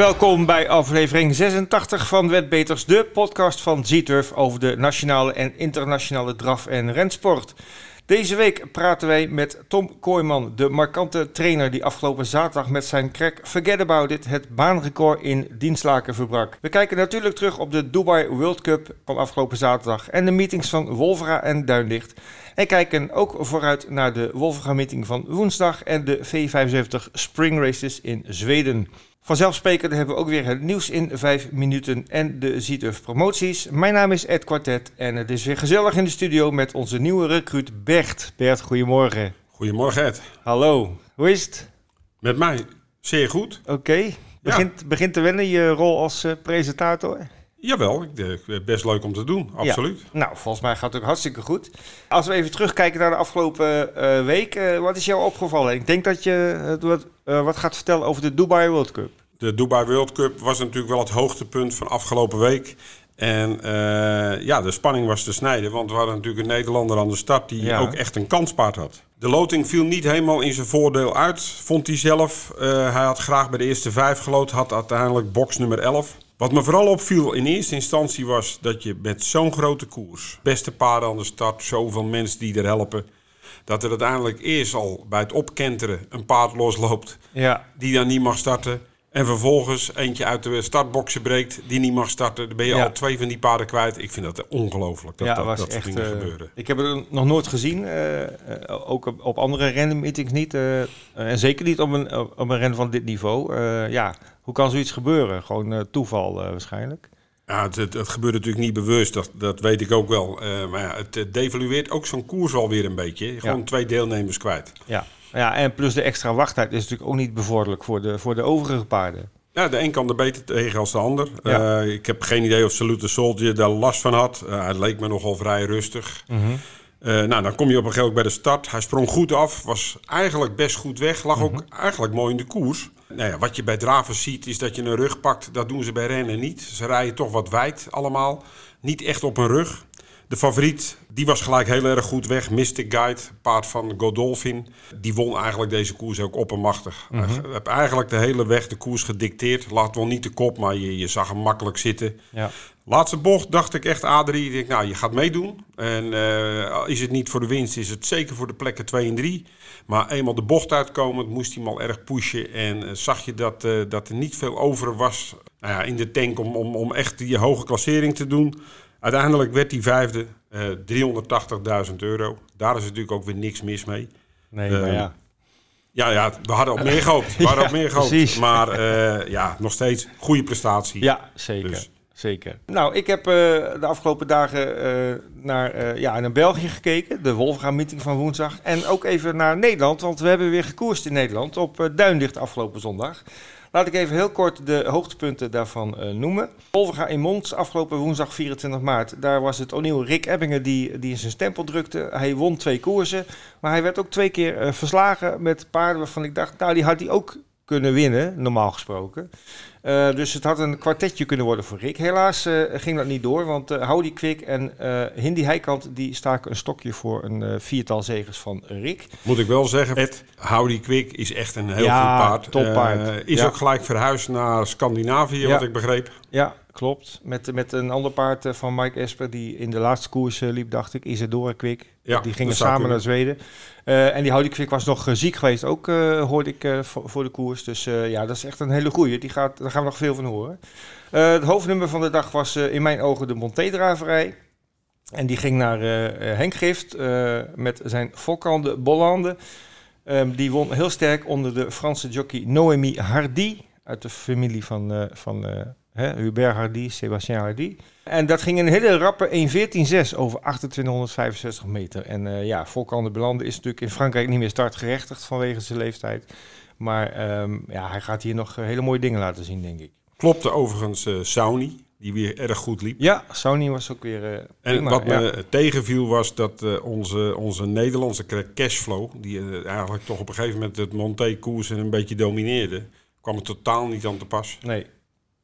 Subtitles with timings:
[0.00, 6.36] welkom bij aflevering 86 van Wetbeters, de podcast van Z-Turf over de nationale en internationale
[6.36, 7.54] draf- en rensport.
[8.06, 13.12] Deze week praten wij met Tom Kooijman, de markante trainer die afgelopen zaterdag met zijn
[13.12, 16.58] crack Forget About It het baanrecord in Dienstlaken verbrak.
[16.60, 20.68] We kijken natuurlijk terug op de Dubai World Cup van afgelopen zaterdag en de meetings
[20.68, 22.20] van Wolvera en Duinlicht.
[22.54, 28.00] En kijken ook vooruit naar de Wolvera meeting van woensdag en de V75 Spring Races
[28.00, 28.88] in Zweden.
[29.22, 33.68] Vanzelfsprekend hebben we ook weer het nieuws in 5 minuten en de Zieturf promoties.
[33.70, 36.98] Mijn naam is Ed Quartet en het is weer gezellig in de studio met onze
[36.98, 38.32] nieuwe recruit Bert.
[38.36, 39.34] Bert, goedemorgen.
[39.48, 40.22] Goedemorgen Ed.
[40.42, 41.70] Hallo, hoe is het?
[42.20, 42.64] Met mij
[43.00, 43.60] zeer goed.
[43.66, 47.26] Oké, begint, begint te wennen je rol als uh, presentator?
[47.60, 50.00] Jawel, eh, best leuk om te doen, absoluut.
[50.00, 50.18] Ja.
[50.18, 51.70] Nou, volgens mij gaat het ook hartstikke goed.
[52.08, 55.74] Als we even terugkijken naar de afgelopen uh, week, uh, wat is jou opgevallen?
[55.74, 59.10] Ik denk dat je wat, wat gaat vertellen over de Dubai World Cup.
[59.38, 62.76] De Dubai World Cup was natuurlijk wel het hoogtepunt van afgelopen week.
[63.16, 63.58] En
[64.40, 67.48] ja, de spanning was te snijden, want we hadden natuurlijk een Nederlander aan de start
[67.48, 67.78] die ja.
[67.78, 69.02] ook echt een kanspaard had.
[69.18, 72.52] De loting viel niet helemaal in zijn voordeel uit, vond hij zelf.
[72.58, 76.16] hij had graag bij de eerste vijf geloot, had uiteindelijk box nummer 11.
[76.40, 80.72] Wat me vooral opviel in eerste instantie was dat je met zo'n grote koers, beste
[80.72, 83.06] paarden aan de start, zoveel mensen die er helpen,
[83.64, 87.64] dat er uiteindelijk eerst al bij het opkenteren een paard losloopt ja.
[87.78, 88.80] die dan niet mag starten.
[89.10, 92.48] En vervolgens eentje uit de startboxen breekt die niet mag starten.
[92.48, 92.84] Dan ben je Ja.
[92.84, 93.98] al twee van die paarden kwijt.
[93.98, 95.94] Ik vind dat ongelooflijk dat ja, dat, was dat soort echt.
[95.96, 96.50] dingen eh, gebeuren.
[96.54, 98.30] ik heb het nog nooit gezien, eh, eh,
[98.90, 100.54] ook op, op andere random meetings niet.
[100.54, 100.80] eh,
[101.14, 103.54] en zeker niet op een, op een ren van dit niveau.
[103.54, 105.42] Eh, ja, hoe kan zoiets gebeuren?
[105.42, 107.08] Gewoon eh, toeval eh, waarschijnlijk.
[107.46, 110.40] Ja, het, het, het gebeurt natuurlijk niet bewust, dat, dat weet ik ook wel.
[110.42, 113.40] Eh, maar ja, het, het devalueert ook zo'n koers alweer een beetje.
[113.40, 113.64] Gewoon Ja.
[113.64, 114.72] twee deelnemers kwijt.
[114.84, 115.06] Ja.
[115.32, 118.42] ja, en plus de extra wachttijd is natuurlijk ook niet bevorderlijk voor de, voor de
[118.42, 119.30] overige paarden.
[119.52, 121.28] Ja, de een kan er beter tegen als de ander.
[121.42, 121.80] Ja.
[121.80, 124.44] Ik heb geen idee of Salute Soldier daar last van had.
[124.48, 126.24] Hij leek me nogal vrij rustig.
[127.00, 128.70] Eh, nou, dan kom je op een gegeven moment bij de start.
[128.70, 131.24] Hij sprong goed af, was eigenlijk best goed weg.
[131.24, 132.90] Lag ook eigenlijk mooi in de koers.
[133.16, 135.48] Nou ja, wat je bij dravers ziet, is dat je een rug pakt.
[135.52, 136.60] Dat doen ze bij rennen niet.
[136.60, 138.44] Ze rijden toch wat wijd allemaal.
[138.80, 139.84] Niet echt op een rug.
[140.28, 142.50] De favoriet, die was gelijk heel erg goed weg.
[142.50, 144.66] Mystic Guide, paard van Godolphin.
[145.00, 147.08] Die won eigenlijk deze koers ook oppermachtig.
[147.12, 149.70] Hij heeft eigenlijk de hele weg de koers gedicteerd.
[149.70, 152.20] Laat wel niet de kop, maar je, je zag hem makkelijk zitten.
[152.30, 152.50] Ja.
[152.90, 155.64] Laatste bocht dacht ik echt, Adrie, ik denk, nou, je gaat meedoen.
[155.74, 159.08] En eh, is het niet voor de winst, is het zeker voor de plekken 2
[159.08, 159.44] en 3.
[159.86, 162.52] Maar eenmaal de bocht uitkomen, moest hij al erg pushen.
[162.52, 166.10] En eh, zag je dat, eh, dat er niet veel over was nou in de
[166.10, 168.60] tank om, om, om echt die hoge klassering te doen.
[169.00, 170.68] Uiteindelijk werd hij vijfde, eh
[171.88, 172.38] 380.000 euro.
[172.56, 174.08] Daar is natuurlijk ook weer niks mis mee.
[174.48, 175.14] Nee, maar ja.
[175.92, 177.36] Ja, ja, we hadden op meer gehoopt.
[177.36, 178.08] We hadden Ja, op meer gehoopt.
[178.08, 178.38] precies.
[178.38, 178.80] Maar
[179.30, 181.02] ja, nog steeds goede prestatie.
[181.02, 181.70] Ja, zeker.
[181.70, 181.90] Dus.
[182.20, 182.58] Zeker.
[182.66, 183.32] Nou, ik heb eh,
[183.80, 187.22] de afgelopen dagen eh, naar, eh, ja, naar België gekeken.
[187.22, 188.58] De Wolfga meeting van woensdag.
[188.62, 192.80] En ook even naar Nederland, want we hebben weer gekoerst in Nederland op Duindicht afgelopen
[192.80, 193.22] zondag.
[193.72, 196.48] Laat ik even heel kort de hoogtepunten daarvan noemen.
[196.70, 199.14] Wolverga in Mons afgelopen woensdag 24 maart.
[199.22, 202.08] Daar was het opnieuw Rick Ebbingen die, die zijn stempel drukte.
[202.12, 203.26] Hij won twee koersen,
[203.60, 207.00] maar hij werd ook twee keer verslagen met paarden waarvan ik dacht, nou die had
[207.00, 209.30] hij ook kunnen winnen, normaal gesproken.
[209.80, 211.96] Eh, dus het had een kwartetje kunnen worden voor Rick.
[211.96, 216.14] Helaas eh, ging dat niet door, want uh, Houdi Kwik en eh Hindi Heikant die
[216.14, 219.06] staken een stokje voor een eh, viertal zegers van Rick.
[219.22, 222.50] Moet ik wel zeggen, Ed, Howdy Quick is echt een heel Ja, goed paard.
[222.50, 223.08] toppaard.
[223.08, 223.46] Eh, is Ja.
[223.46, 225.48] ook gelijk verhuisd naar Scandinavië, Ja.
[225.48, 226.10] wat ik begreep.
[226.28, 227.20] Ja, klopt.
[227.22, 230.50] Met, met een ander paard eh, van Mike Esper die in de laatste koers eh,
[230.50, 231.94] liep, dacht ik, Isadora Kwik.
[232.02, 233.00] Ja, die gingen samen naar.
[233.00, 233.38] Zweden.
[233.84, 237.28] Eh, en die Houdi Kwik was nog ziek geweest, ook eh, hoorde ik voor, de
[237.28, 237.64] koers.
[237.64, 239.18] Dus ja, dat is echt een hele goeie.
[239.18, 240.60] Die gaat, daar gaan we nog veel van horen.
[241.10, 244.34] Het hoofdnummer van de dag was in mijn ogen de Monté-draverij.
[245.12, 245.80] En die ging naar
[246.36, 246.96] Henk Gift
[247.54, 249.36] met zijn Fokande Bollande.
[250.04, 253.60] Ehm, die won heel sterk onder de Franse jockey Noémie Hardy.
[253.84, 255.46] Uit de familie van, van
[255.92, 257.76] hè, Hubert Hardy, Sébastien Hardy.
[258.04, 262.06] En dat ging een hele rappe 1.14.6 over 2865 meter.
[262.06, 266.32] En eh ja, Fokande Bollande is natuurlijk in Frankrijk niet meer startgerechtigd vanwege zijn leeftijd.
[266.76, 269.90] Maar ehm, ja, hij gaat hier nog eh, hele mooie dingen laten zien, denk ik.
[270.16, 273.00] Klopte overigens eh Sauni, die weer erg goed liep.
[273.00, 275.20] Ja, Sony was ook weer eh En prima, wat ja.
[275.20, 280.76] me tegenviel was dat onze, onze Nederlandse cashflow, die eigenlijk toch op een gegeven moment
[280.76, 282.82] het Monté-koers een beetje domineerde,
[283.20, 284.58] kwam er totaal niet aan te pas.
[284.62, 284.86] Nee.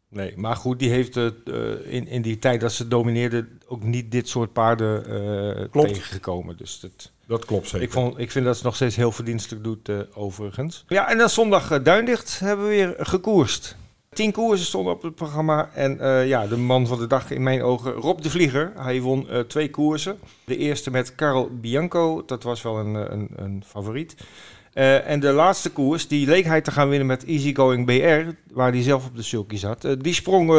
[0.09, 3.83] Nee, maar goed, die heeft het eh, in, in die tijd dat ze domineerde ook
[3.83, 5.89] niet dit soort paarden eh, Klopt.
[5.89, 6.57] tegengekomen.
[6.57, 7.87] Dus dat, Dat klopt zeker.
[7.87, 10.85] ik, vond, ik vind dat ze nog steeds heel verdienstelijk doet, eh, overigens.
[10.89, 13.77] Ja, en dan zondag eh, Duindicht hebben we weer gekoerst.
[14.13, 15.71] Tien koersen stonden op het programma.
[15.75, 18.73] En uh, ja, de man van de dag in mijn ogen, Rob de Vlieger.
[18.77, 20.19] Hij won uh, twee koersen.
[20.45, 24.15] De eerste met Carl Bianco, dat was wel een, een, een favoriet.
[24.79, 28.73] Uh, en de laatste koers, die leek hij te gaan winnen met Easygoing BR, waar
[28.73, 29.87] hij zelf op de sulky zat.
[29.99, 30.51] die sprong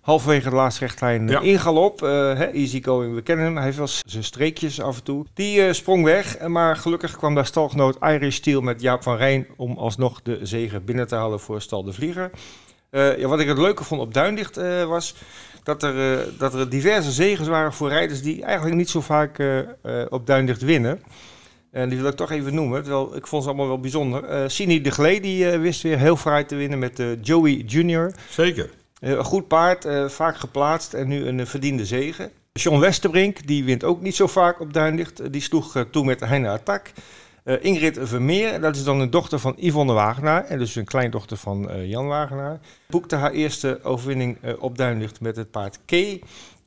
[0.00, 1.40] halverwege de laatste rechtlijn ja.
[1.40, 2.02] in galop.
[2.02, 3.54] Uh, Easygoing, we kennen hem.
[3.54, 5.24] Hij heeft wel zijn streekjes af en toe.
[5.34, 9.46] Die uh, sprong weg, maar gelukkig kwam daar stalgenoot Irish Steel met Jaap van Rijn
[9.56, 12.30] om alsnog de zegen binnen te halen voor Stal de Vlieger.
[12.90, 14.56] Uh, ja, wat ik het leuke vond op Duindicht
[14.86, 15.14] was
[15.62, 19.42] dat er, dat er diverse zegens waren voor rijders die eigenlijk niet zo vaak
[20.08, 21.02] op Duindicht winnen.
[21.70, 24.42] En die wil ik toch even noemen, terwijl ik vond ze allemaal wel bijzonder.
[24.42, 28.12] Uh, Sini de Glee die wist weer heel fraai te winnen met Joey Junior.
[28.28, 28.70] Zeker.
[29.00, 32.30] Eh, een goed paard, vaak geplaatst en nu een verdiende zegen.
[32.52, 35.32] John Westerbrink, die wint ook niet zo vaak op Duinlicht.
[35.32, 36.92] Die sloeg toe met Heine Attack.
[37.60, 40.44] Ingrid Vermeer, dat is dan een dochter van Yvonne Wagenaar.
[40.44, 42.60] En dus een kleindochter van Jan Wagenaar.
[42.86, 45.92] Boekte haar eerste overwinning op Duinlicht met het paard K.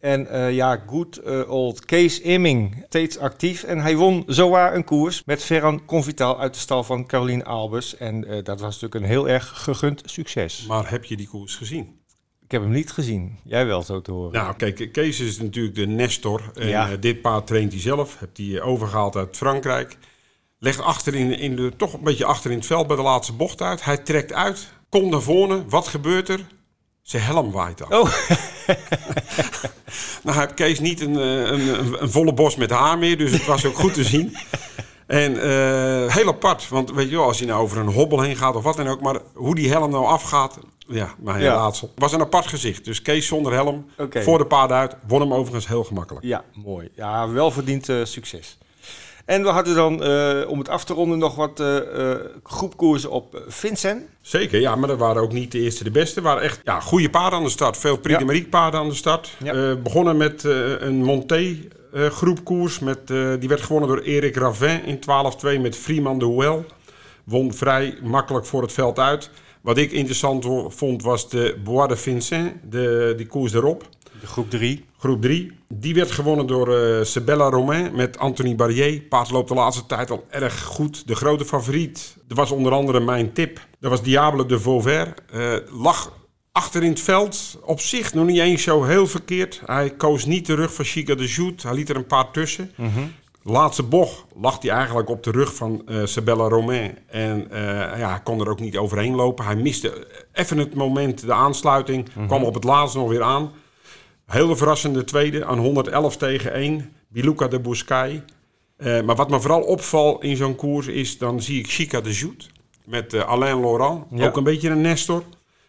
[0.04, 3.64] En ja, good old Kees Imming, steeds actief.
[3.64, 7.98] En hij won zowaar een koers met Ferran Convital uit de stal van Caroline Albers.
[7.98, 10.66] En dat was natuurlijk een heel erg gegund succes.
[10.68, 12.04] Maar heb je die koers gezien?
[12.44, 13.38] Ik heb hem niet gezien.
[13.44, 14.32] Jij wel zo te horen.
[14.32, 16.52] Nou, kijk, Kees is natuurlijk de Nestor.
[16.54, 16.96] En ja.
[16.96, 18.20] dit paard traint hij zelf.
[18.20, 19.98] Hebt hij eh, overgehaald uit Frankrijk.
[20.60, 23.62] Legt achter in, de, toch een beetje achter in het veld bij de laatste bocht
[23.62, 23.84] uit.
[23.84, 24.72] Hij trekt uit.
[24.90, 25.70] Komt naar voren.
[25.70, 26.46] Wat gebeurt er?
[27.04, 27.90] Zijn helm waait af.
[27.90, 28.14] Oh.
[30.24, 33.18] nou heeft Kees niet een, eh, een, een, volle bos met haar meer.
[33.18, 34.36] Dus het was ook goed te zien.
[35.08, 38.36] En uh, heel apart, want weet je wel, als je nou over een hobbel heen
[38.36, 41.80] gaat of wat dan ook, maar hoe die helm nou afgaat, ja, maar helaas.
[41.80, 41.88] Ja.
[41.96, 42.86] was een apart gezicht.
[42.86, 46.26] Dus Kees zonder helm, voor de paard uit, won hem overigens heel gemakkelijk.
[46.26, 46.90] Ja, mooi.
[46.96, 48.58] Ja, welverdiend uh, succes.
[49.25, 51.78] En we hadden dan, uh, om het af te ronden, nog wat uh,
[52.44, 54.02] groepkoersen op Vincent.
[54.22, 56.16] Zeker, ja, maar dat waren ook niet de eerste de beste.
[56.16, 57.78] Er waren echt ja, goede paarden aan de start.
[57.78, 58.44] Veel Prix ja.
[58.50, 59.36] paarden aan de start.
[59.44, 59.75] Ja.
[59.75, 60.44] begonnen met
[60.80, 61.58] een Monté
[61.94, 62.80] groepkoers.
[62.80, 63.08] Met,
[63.40, 65.00] die werd gewonnen door Erik Ravin in
[65.58, 66.66] 12-2 met Freeman de Well.
[67.24, 69.30] Won vrij makkelijk voor het veld uit.
[69.62, 73.90] Wat ik interessant vond was de Bois de Vincent, de, die koers erop.
[74.22, 74.86] De groep 3.
[74.98, 75.52] Groep 3.
[75.75, 79.02] Die werd gewonnen door uh, Sebella Romain met Anthony Barrier.
[79.02, 81.08] Paard loopt de laatste tijd al erg goed.
[81.08, 83.68] De grote favoriet, dat was onder andere mijn tip.
[83.80, 85.22] Dat was Diable de Vauvert.
[85.34, 86.14] Uh, lag
[86.52, 87.60] achter in het veld.
[87.64, 89.62] Op zich nog niet eens zo heel verkeerd.
[89.66, 91.64] Hij koos niet terug van Chica de Jout.
[91.64, 92.72] Hij liet er een paar tussen.
[92.75, 93.12] Mm
[93.46, 96.98] Laatste bocht lag hij eigenlijk op de rug van uh, Sabella Romain.
[97.08, 97.58] En uh,
[97.98, 99.46] ja, hij kon er ook niet overheen lopen.
[99.46, 102.10] Hij miste even het moment, de aansluiting.
[102.16, 103.52] Mm Kwam op het laatste nog weer aan.
[104.25, 106.94] Hele verrassende tweede aan 111 tegen 1.
[107.08, 108.24] Biluca de Bouscay.
[108.78, 111.18] Uh, maar wat me vooral opvalt in zo'n koers is...
[111.18, 112.50] dan zie ik Chica de Jout
[112.86, 114.06] met Alain Laurent.
[114.12, 114.28] Ja.
[114.28, 115.24] Ook een beetje een Nestor.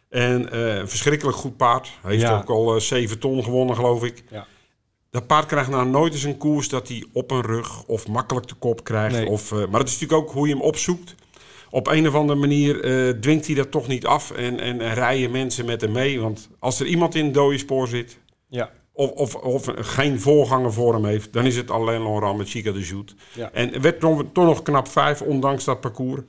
[0.09, 1.91] En een verschrikkelijk goed paard.
[2.03, 2.37] Hij heeft ja.
[2.37, 4.25] ook al 7 ton gewonnen, geloof ik.
[4.31, 4.47] Ja.
[5.15, 8.49] Dat paard krijgt nou nooit eens een koers dat hij op een rug of makkelijk
[8.49, 9.27] de kop krijgt.
[9.27, 11.15] Of, uh, maar het is natuurlijk ook hoe je hem opzoekt.
[11.71, 14.95] Op een of andere manier uh, dwingt hij dat toch niet af en, en, en,
[14.95, 16.21] rijden mensen met hem mee.
[16.21, 18.19] Want als er iemand in het dode spoor zit,
[18.55, 18.71] ja.
[18.93, 22.73] of, of, of geen voorganger voor hem heeft, dan is het alleen Laurent met Chica
[22.73, 23.15] de Jout.
[23.32, 23.53] Ja.
[23.53, 26.23] En werd toch, toch nog knap vijf, ondanks dat parcours.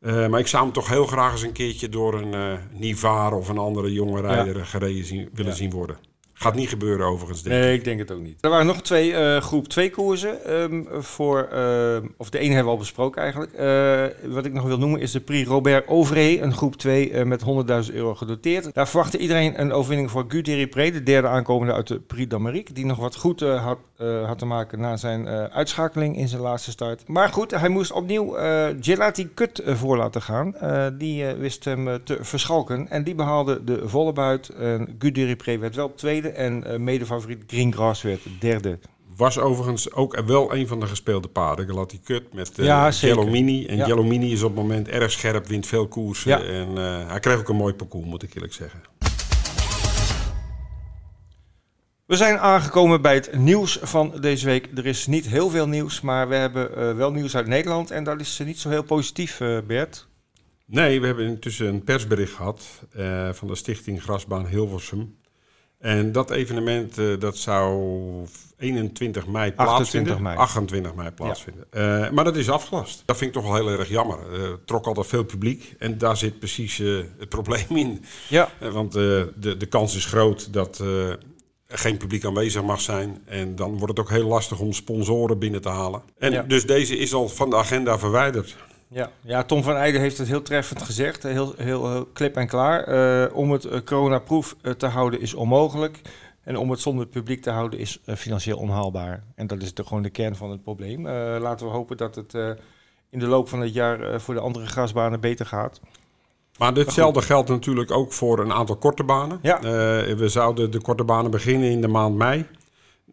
[0.00, 3.32] Uh, maar ik zou hem toch heel graag eens een keertje door een uh, Nivar
[3.32, 4.64] of een andere jonge rijder ja.
[4.64, 5.96] gereden zien, willen zien worden.
[6.38, 7.84] Gaat niet gebeuren overigens, denk nee, ik.
[7.84, 8.38] denk het ook niet.
[8.40, 10.60] Er waren nog twee uh, groep 2 koersen.
[10.60, 13.52] Um, voor, uh, of de ene hebben we al besproken eigenlijk.
[13.52, 16.38] Uh, wat ik nog wil noemen is de Prix Robert Overé.
[16.40, 17.44] Een groep 2 met
[17.88, 18.74] 100.000 euro gedoteerd.
[18.74, 22.74] Daar verwachtte iedereen een overwinning voor Guy Pre, de derde aankomende uit de Prix d'Amérique.
[22.74, 23.78] Die nog wat goed had,
[24.26, 27.08] had te maken na zijn uitschakeling in zijn laatste start.
[27.08, 28.36] Maar goed, hij moest opnieuw
[28.80, 30.54] Gelati Kut voor laten gaan.
[30.98, 32.88] die wist hem te verschalken.
[32.88, 34.50] En die behaalde de volle buit.
[34.98, 38.78] Guy Pre werd wel tweede en uh, medefavoriet Greengrass werd derde.
[39.16, 41.66] Was overigens ook wel een van de gespeelde paarden.
[41.66, 42.92] Galati Cut met uh, ja,
[43.24, 43.66] Mini.
[43.66, 43.96] En ja.
[43.96, 46.46] Mini is op het moment erg scherp, wint veel koersen.
[46.46, 48.80] En uh, hij kreeg ook een mooi parcours, moet ik eerlijk zeggen.
[52.06, 54.68] We zijn aangekomen bij het nieuws van deze week.
[54.74, 57.90] Er is niet heel veel nieuws, maar we hebben uh, wel nieuws uit Nederland.
[57.90, 60.08] En dat is niet zo heel positief, Bert.
[60.66, 62.64] Nee, we hebben intussen een persbericht gehad
[63.32, 65.16] van de stichting Grasbaan Hilversum.
[65.78, 67.84] En dat evenement uh, dat zou
[68.58, 70.12] 21 mei plaatsvinden.
[70.12, 70.36] 28 mei.
[70.36, 71.66] 28 mei plaatsvinden.
[71.72, 72.04] Ja.
[72.04, 73.02] Uh, maar dat is afgelast.
[73.04, 74.18] Dat vind ik toch wel heel erg jammer.
[74.32, 75.74] Uh, trok altijd veel publiek.
[75.78, 76.76] En daar zit precies
[77.18, 78.04] het probleem in.
[78.28, 78.50] Ja.
[78.72, 80.78] want de, de kans is groot dat
[81.66, 83.22] er geen publiek aanwezig mag zijn.
[83.24, 86.02] En dan wordt het ook heel lastig om sponsoren binnen te halen.
[86.18, 86.42] En ja.
[86.42, 88.56] dus deze is al van de agenda verwijderd.
[88.88, 92.46] Ja, ja Tom van Eijden heeft het heel treffend gezegd, heel, heel, heel klip en
[92.46, 92.84] klaar.
[92.84, 96.00] Eh, om het uh, coronaproof uh, te houden is onmogelijk.
[96.42, 99.22] En om het zonder het publiek te houden is financieel onhaalbaar.
[99.34, 101.08] En dat is de, gewoon de kern van het probleem.
[101.38, 102.34] laten we hopen dat het
[103.10, 105.80] in de loop van het jaar voor de andere grasbanen beter gaat.
[106.58, 109.38] Maar ditzelfde geldt natuurlijk ook voor een aantal korte banen.
[109.42, 109.60] Ja.
[110.16, 112.46] we zouden de korte banen beginnen in de maand mei.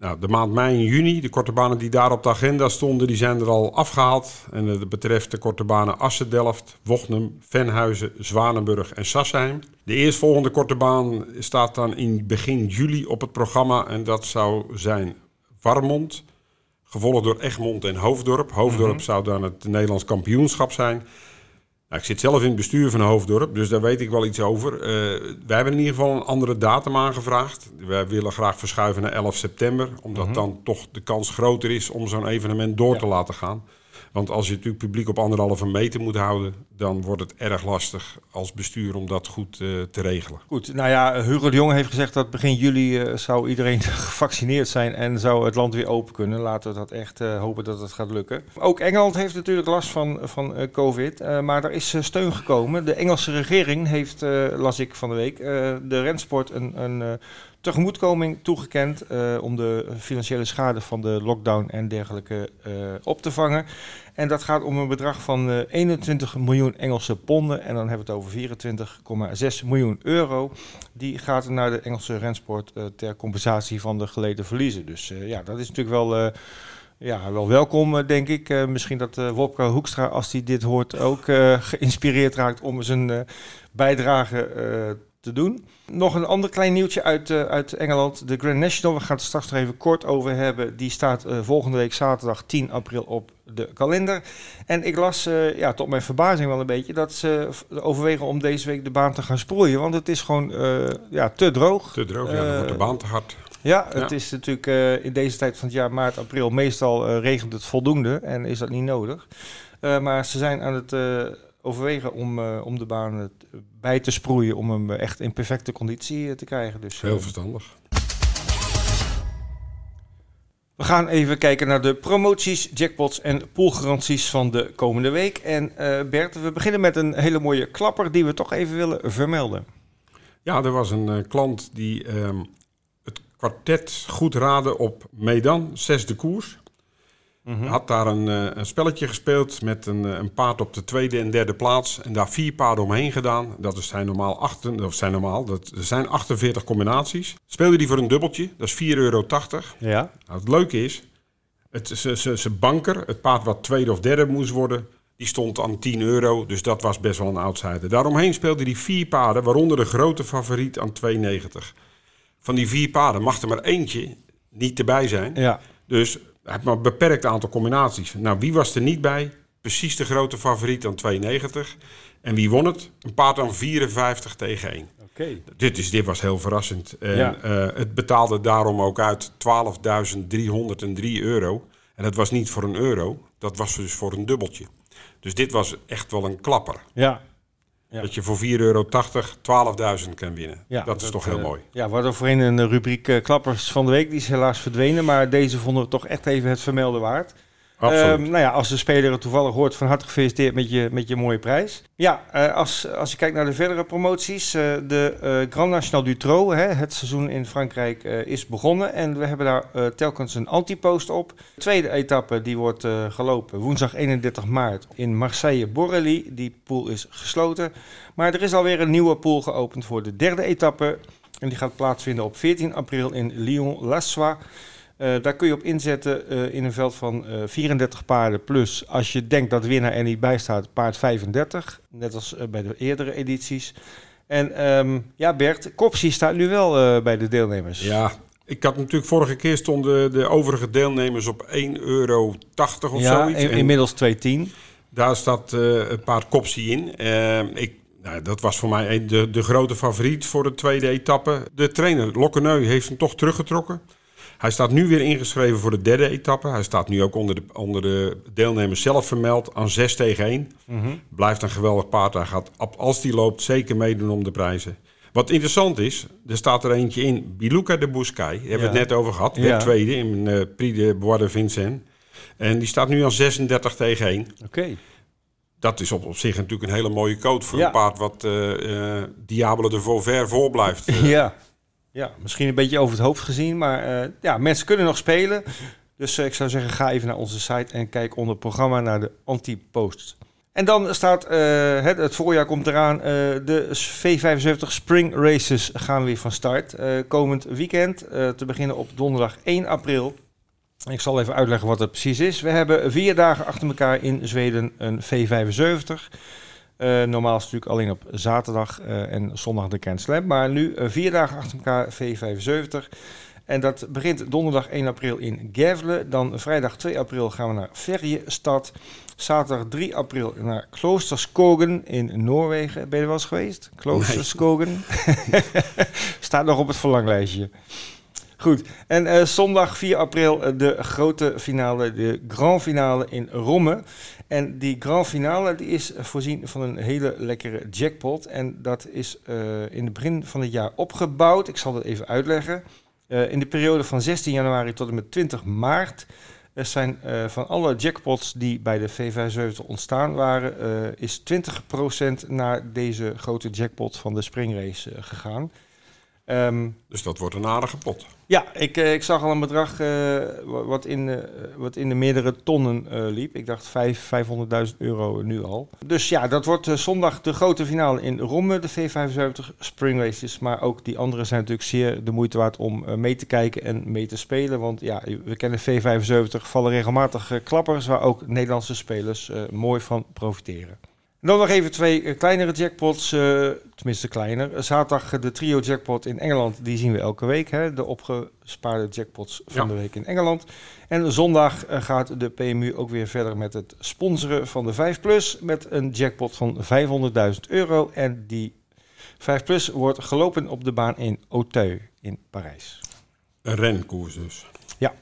[0.04, 3.08] Nou, de maand mei en juni, de korte banen die daar op de agenda stonden,
[3.08, 4.46] die zijn er al afgehaald.
[4.52, 9.60] En dat betreft de korte banen Assen-Delft, Wochnum, Venhuizen, Zwanenburg en Sassheim.
[9.84, 13.88] De eerstvolgende korte baan staat dan in begin juli op het programma.
[13.88, 15.16] En dat zou zijn
[15.62, 16.24] Warmond,
[16.84, 18.52] gevolgd door Egmond en Hoofddorp.
[18.52, 19.04] Hoofddorp mhm.
[19.04, 21.08] zou dan het Nederlands kampioenschap zijn.
[21.94, 24.40] Nou, ik zit zelf in het bestuur van Hoofddorp, dus daar weet ik wel iets
[24.40, 24.74] over.
[24.74, 24.80] Uh,
[25.46, 27.72] wij hebben in ieder geval een andere datum aangevraagd.
[27.78, 30.34] Wij willen graag verschuiven naar 11 september, omdat mhm.
[30.34, 33.64] dan toch de kans groter is om zo'n evenement door te laten gaan.
[34.14, 38.20] Want als je natuurlijk publiek op anderhalve meter moet houden, dan wordt het erg lastig
[38.32, 40.40] als bestuur om dat goed uh, te regelen.
[40.48, 44.68] Goed, nou ja, Hugo de Jong heeft gezegd dat begin juli uh, zou iedereen gevaccineerd
[44.68, 46.40] zijn en zou het land weer open kunnen.
[46.40, 48.44] Laten we dat echt uh, hopen dat het gaat lukken.
[48.60, 52.86] Ook Engeland heeft natuurlijk last van, van COVID, maar er is steun gekomen.
[52.86, 54.22] De Engelse regering heeft,
[54.56, 57.20] las ik van de week, de rensport een, een
[57.62, 59.06] tegemoetkoming toegekend
[59.42, 62.50] om de financiële schade van de lockdown en dergelijke
[63.04, 63.66] op te vangen.
[64.14, 67.62] En dat gaat om een bedrag van uh, eh, 21 miljoen Engelse ponden.
[67.62, 70.52] En dan hebben we het over 24,6 miljoen euro.
[70.94, 74.86] Die gaat naar de Engelse rensport ter compensatie van de geleden verliezen.
[74.86, 76.32] Dus ja, dat is natuurlijk wel
[76.98, 78.68] ja, wel welkom, denk ik.
[78.68, 81.24] misschien dat Wopke Hoekstra, als hij dit hoort, ook
[81.60, 83.26] geïnspireerd raakt om zijn
[83.72, 85.66] bijdrage te doen.
[85.92, 88.28] Nog een ander klein nieuwtje uit, uh, uit Engeland.
[88.28, 90.78] De Grand National, we gaan het straks nog even kort over hebben.
[90.78, 94.24] Die staat uh, volgende week zaterdag 10 april op de kalender.
[94.66, 98.40] En ik las, uh, ja, tot mijn verbazing wel een beetje, dat ze overwegen om
[98.40, 99.80] deze week de baan te gaan sproeien.
[99.80, 100.54] Want het is gewoon
[101.10, 101.94] ja, te droog.
[101.94, 103.36] Te droog, ja, dan wordt de baan te hard.
[103.62, 107.64] Ja, het is natuurlijk in deze tijd van het jaar, maart, april, meestal regent het
[107.64, 109.28] voldoende en is dat niet nodig.
[109.80, 110.92] maar ze zijn aan het
[111.66, 113.30] overwegen om, uh, om de baan
[113.82, 116.82] bij te sproeien om hem echt in perfecte conditie eh, te krijgen.
[116.82, 117.76] Dus, Heel eh, verstandig.
[120.76, 125.38] We gaan even kijken naar de promoties, jackpots en poolgaranties van de komende week.
[125.38, 125.72] En
[126.10, 129.66] Bert, we beginnen met een hele mooie klapper die we toch even willen vermelden.
[130.42, 132.44] Ja, er was een klant die ehm,
[133.04, 136.58] het kwartet goed raadde op Medan, zesde koers.
[137.44, 140.84] Mm Had daar een, uh, een, spelletje gespeeld met een, eh, een, paard op de
[140.84, 142.02] tweede en derde plaats.
[142.02, 143.56] En daar vier paarden omheen gedaan.
[143.58, 147.36] Dat zijn normaal, achter, of zijn normaal dat, er zijn 48 combinaties.
[147.46, 149.26] Speelde die voor een dubbeltje, dat is 4,80 euro.
[149.78, 150.12] Ja.
[150.26, 151.04] Nou, het leuke is,
[152.34, 156.46] zijn banker, het paard wat tweede of derde moest worden, die stond aan 10 euro.
[156.46, 157.90] Dus dat was best wel een outsider.
[157.90, 161.74] Daaromheen speelde hij vier paarden, waaronder de grote favoriet aan 2,90.
[162.40, 164.18] Van die vier paarden mag er maar eentje
[164.50, 165.36] niet erbij zijn.
[165.36, 165.60] Ja.
[165.88, 168.14] Dus hij heeft maar een beperkt aantal combinaties.
[168.14, 169.32] Nou, wie was er niet bij?
[169.62, 171.78] Precies de grote favoriet aan 92.
[172.22, 172.92] En wie won het?
[173.02, 174.90] Een paard aan 54 tegen 1.
[175.14, 175.42] Okay.
[175.58, 176.98] Dit, is, dit was heel verrassend.
[176.98, 177.36] En ja.
[177.44, 179.36] uh, het betaalde daarom ook uit 12.303
[181.22, 181.68] euro.
[181.96, 184.66] En dat was niet voor een euro, dat was dus voor een dubbeltje.
[185.20, 186.76] Dus dit was echt wel een klapper.
[186.94, 187.22] Ja,
[188.02, 190.64] dat je voor 4,80 euro 12.000 kan winnen.
[190.68, 191.62] Ja, dat is toch heel uh, mooi.
[191.72, 194.10] Ja, we hadden voorheen een rubriek uh, Klappers van de Week.
[194.10, 195.06] Die is helaas verdwenen.
[195.06, 197.34] Maar deze vonden we toch echt even het vermelden waard.
[197.92, 201.08] Um, nou ja, als de speler het toevallig hoort, van harte gefeliciteerd met je, met
[201.08, 201.84] je mooie prijs.
[201.96, 206.04] Ja, uh, als, als je kijkt naar de verdere promoties, uh, de uh, Grand National
[206.04, 208.94] du Trot, hè, het seizoen in Frankrijk is begonnen.
[208.94, 211.34] En we hebben daar telkens een antipost op.
[211.56, 216.26] De tweede etappe die wordt gelopen woensdag 31 maart in Marseille-Borrelly.
[216.30, 217.74] Die pool is gesloten.
[218.14, 221.00] Maar er is alweer een nieuwe pool geopend voor de derde etappe.
[221.40, 224.36] En die gaat plaatsvinden op 14 april in Lyon-Lassois.
[225.04, 228.44] Uh, daar kun je op inzetten uh, in een veld van uh, eh, 34 paarden
[228.44, 228.88] plus.
[228.88, 231.82] Als je denkt dat winnaar er niet bij staat, paard 35.
[231.90, 233.74] Net als bij de eerdere edities.
[234.28, 237.82] En um, ja, Bert, Kopsie staat nu wel bij de deelnemers.
[237.82, 238.12] Ja,
[238.46, 242.36] ik had natuurlijk vorige keer stonden de overige deelnemers op 1,80 euro
[242.82, 243.42] of ja, zoiets.
[243.42, 244.52] In, inmiddels 2,10.
[244.90, 246.96] Daar staat het paard Kopsie in.
[246.96, 251.44] Ehm, ik nou, dat was voor mij de, de grote favoriet voor de tweede etappe.
[251.56, 253.82] De trainer Lokkeneu heeft hem toch teruggetrokken.
[254.38, 256.48] Hij staat nu weer ingeschreven voor de derde etappe.
[256.48, 260.52] Hij staat nu ook onder de, onder de deelnemers zelf vermeld aan 6 tegen 1.
[260.66, 262.14] Mm Blijft een geweldig paard.
[262.14, 264.78] Hij gaat, als die loopt, zeker meedoen om de prijzen.
[265.14, 267.36] Wat interessant is, er staat er eentje in.
[267.38, 268.38] Biluca de Bouscay.
[268.40, 269.38] Daar hebben we het net over gehad.
[269.38, 271.80] Werd tweede in uh, Prix de Bois de Vincennes.
[272.38, 274.28] En die staat nu aan 36 tegen 1.
[274.46, 274.78] Oké.
[275.60, 277.66] dat is op, op zich natuurlijk een hele mooie coat voor Ja.
[277.66, 280.92] een paard wat eh eh Diablo de Vauvert voor blijft.
[281.02, 281.36] Ja.
[281.94, 285.44] Ja, misschien een beetje over het hoofd gezien, maar eh, ja, mensen kunnen nog spelen.
[285.98, 289.00] Dus eh, ik zou zeggen, ga even naar onze site en kijk onder programma naar
[289.00, 290.18] de anti-posts.
[290.52, 292.98] En dan staat, eh, het, het voorjaar komt eraan,
[293.46, 296.76] de V75 Spring Races gaan weer van start.
[297.08, 297.98] Komend weekend,
[298.38, 300.16] te beginnen op donderdag 1 april.
[300.90, 302.42] Ik zal even uitleggen wat het precies is.
[302.42, 306.10] We hebben vier dagen achter elkaar in Zweden een V75.
[306.84, 310.26] Eh, normaal is het natuurlijk alleen op zaterdag eh, en zondag de Grand Slam.
[310.26, 312.90] Maar nu eh, vier dagen achter elkaar V75.
[313.46, 316.08] En dat begint donderdag 1 april in Gävle.
[316.10, 318.72] Dan vrijdag 2 april gaan we naar Ferjestad.
[319.16, 322.90] Zaterdag 3 april naar Kloosterskogen in Noorwegen.
[322.90, 323.70] Ben je er wel eens geweest?
[323.76, 324.84] Kloosterskogen.
[326.20, 327.50] Staat nog op het verlanglijstje.
[328.44, 328.62] Goed.
[328.88, 333.84] En eh, zondag 4 april eh, de grote finale, de grand finale in Romme.
[334.28, 338.26] En die grand finale die is voorzien van een hele lekkere jackpot.
[338.26, 341.48] En dat is eh, in het begin van het jaar opgebouwd.
[341.48, 342.64] Ik zal dat even uitleggen.
[343.08, 346.06] In de periode van 16 januari tot en met 20 maart
[346.56, 350.54] zijn van alle jackpots die bij de V75 ontstaan waren,
[350.98, 355.52] is 20% naar deze grote jackpot van de springrace gegaan.
[356.26, 358.06] Ehm, Dus dat wordt een aardige pot.
[358.26, 359.88] ja, ik, eh, ik zag al een bedrag eh,
[360.46, 361.20] wa- wat, in,
[361.58, 363.36] wat in de meerdere tonnen eh, liep.
[363.36, 364.10] Ik dacht vijf-
[364.70, 365.70] 500.000 euro nu al.
[365.86, 370.40] Dus ja, dat wordt zondag de grote finale in Romme, de V75 Spring Races.
[370.40, 373.92] Maar ook die andere zijn natuurlijk zeer de moeite waard om mee te kijken en
[373.92, 374.60] mee te spelen.
[374.60, 380.78] Want ja, we kennen V75, vallen regelmatig klappers waar ook Nederlandse spelers mooi van profiteren.
[381.24, 384.64] En dan nog even twee eh, kleinere jackpots, eh, tenminste kleiner.
[384.64, 387.50] Zaterdag de trio jackpot in Engeland, die zien we elke week.
[387.52, 387.74] Hè?
[387.74, 389.74] De opgespaarde jackpots van Ja.
[389.74, 390.44] de week in Engeland.
[390.88, 395.00] En zondag eh, gaat de PMU ook weer verder met het sponsoren van de 5
[395.02, 397.92] Plus met een jackpot van 500.000 euro.
[397.94, 398.56] En die
[399.18, 402.80] 5 Plus wordt gelopen op de baan in Auteuil in Parijs.
[403.42, 404.46] Een renkoers dus.
[404.78, 404.94] Ja.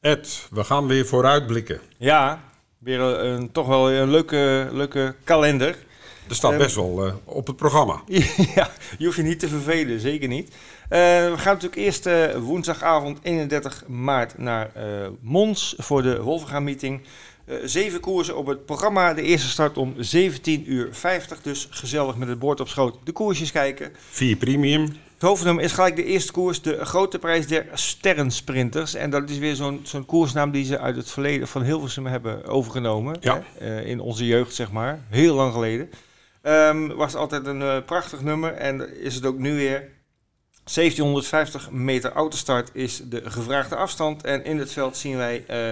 [0.00, 1.80] Ed, we gaan weer vooruitblikken.
[1.96, 2.52] Ja,
[2.84, 5.76] weer een, een- toch wel een leuke, leuke kalender.
[6.28, 8.02] Er staat Ehm, best wel eh, op het programma.
[8.54, 10.48] ja, je hoeft je niet te vervelen, zeker niet.
[10.48, 10.98] Eh,
[11.30, 14.84] we gaan natuurlijk eerst eh, woensdagavond 31 maart naar eh,
[15.20, 17.00] Mons voor de Wolvenga-meeting.
[17.44, 19.14] Eh, zeven koersen op het programma.
[19.14, 20.00] De eerste start om 17.50
[20.66, 20.90] uur.
[21.42, 23.92] Dus gezellig met het bord op schoot de koersjes kijken.
[24.10, 24.96] Vier premium.
[25.24, 28.94] Het hoofdnummer is gelijk de eerste koers, de grote prijs der sterrensprinters.
[28.94, 32.44] En dat is weer zo'n zo'n koersnaam die ze uit het verleden van Hilversum hebben
[32.44, 33.16] overgenomen.
[33.20, 33.42] Ja.
[33.58, 33.78] Hè?
[33.78, 35.00] Eh, in onze jeugd, zeg maar.
[35.08, 35.90] Heel lang geleden.
[36.42, 39.88] Ehm, was altijd een eh, prachtig nummer en is het ook nu weer.
[40.64, 44.24] 1750 meter autostart is de gevraagde afstand.
[44.24, 45.70] En in het veld zien wij eh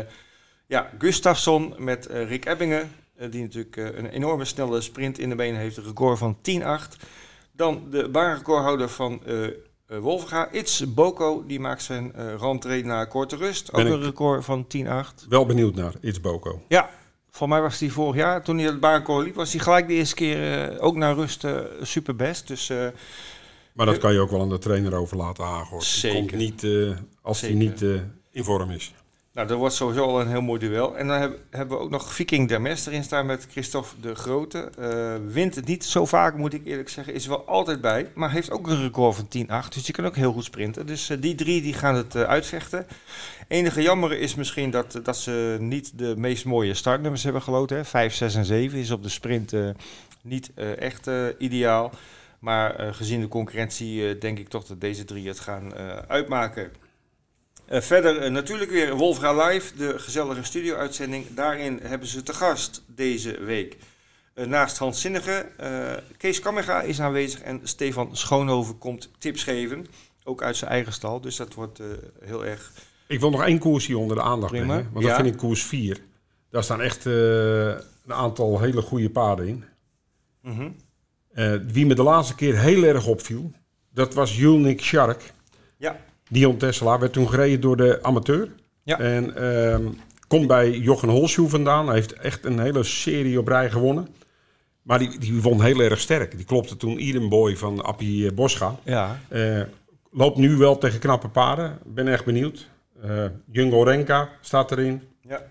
[0.66, 2.92] ja, Gustafsson met Rick Ebbingen.
[3.30, 5.76] die natuurlijk een enorme snelle sprint in de benen heeft.
[5.76, 6.96] Een record van 10-8.
[7.62, 11.44] Dan de baanrecordhouder van eh, Wolfga, It's Boko.
[11.46, 13.72] Die maakt zijn eh rentree naar korte rust.
[13.72, 15.28] Ook een record van 10-8.
[15.28, 16.62] Wel benieuwd naar It's Boko.
[16.68, 16.90] Ja,
[17.30, 19.92] voor mij was hij vorig jaar, toen hij het baanrecord liep, was hij gelijk de
[19.92, 22.48] eerste keer ook naar rust eh superbest.
[22.48, 22.72] Dus
[23.72, 25.80] Maar dat kan je ook wel aan de trainer overlaten, Hagort.
[25.80, 26.18] Die Zeker.
[26.18, 26.66] komt niet
[27.22, 27.84] als hij niet
[28.30, 28.92] in vorm is.
[29.32, 30.96] Nou, dat wordt sowieso al een heel mooi duel.
[30.96, 34.70] En dan heb- hebben we ook nog Viking Dermes erin staan met Christophe de Grote.
[34.78, 37.14] Eh, wint het niet zo vaak, moet ik eerlijk zeggen.
[37.14, 39.72] Is er wel altijd bij, maar heeft ook een record van 10-8.
[39.74, 40.86] Dus die kan ook heel goed sprinten.
[40.86, 42.86] Dus eh, die drie die gaan het eh, uitvechten.
[43.48, 47.76] Enige jammer is misschien dat, dat ze niet de meest mooie startnummers hebben geloten.
[47.76, 47.84] Hè.
[47.84, 49.52] 5, 6 en 7 is op de sprint
[50.22, 51.90] niet echt ideaal.
[52.38, 55.74] Maar gezien de concurrentie denk ik toch dat deze drie het gaan
[56.08, 56.70] uitmaken.
[57.72, 61.26] Eh, verder eh, natuurlijk weer Wolfga Live, de gezellige studio-uitzending.
[61.34, 63.76] Daarin hebben ze te gast deze week.
[64.34, 69.86] eh, naast Hans Zinnige, eh, Kees Kammerga is aanwezig en Stefan Schoonhoven komt tips geven.
[70.24, 71.80] Ook uit zijn eigen stal, dus dat wordt
[72.24, 72.72] heel erg...
[73.06, 74.66] Ik wil nog één koers hier onder de aandacht Prima.
[74.66, 74.90] brengen.
[74.92, 75.10] Want Ja.
[75.12, 75.98] dat vind ik koers 4.
[76.50, 79.64] Daar staan echt een aantal hele goede paarden in.
[80.42, 80.70] Mhm.
[81.72, 83.52] Wie me de laatste keer heel erg opviel,
[83.94, 85.32] dat was Julnik Shark.
[85.76, 85.96] Ja,
[86.32, 88.48] Dion Tesla werd toen gereden door de amateur.
[88.82, 88.98] Ja.
[88.98, 89.82] En ehm,
[90.28, 91.86] komt bij Jochen Holschuh vandaan.
[91.86, 94.08] Hij heeft echt een hele serie op rij gewonnen.
[94.82, 96.36] Maar die, die won heel erg sterk.
[96.36, 98.76] Die klopte toen Eden Boy van Appie eh, Boscha.
[98.82, 99.20] ja.
[99.28, 99.60] Eh,
[100.10, 101.78] loopt nu wel tegen knappe paarden.
[101.84, 102.68] Ben echt benieuwd.
[103.02, 105.02] Eh Jungo Renka staat erin.
[105.28, 105.42] ja.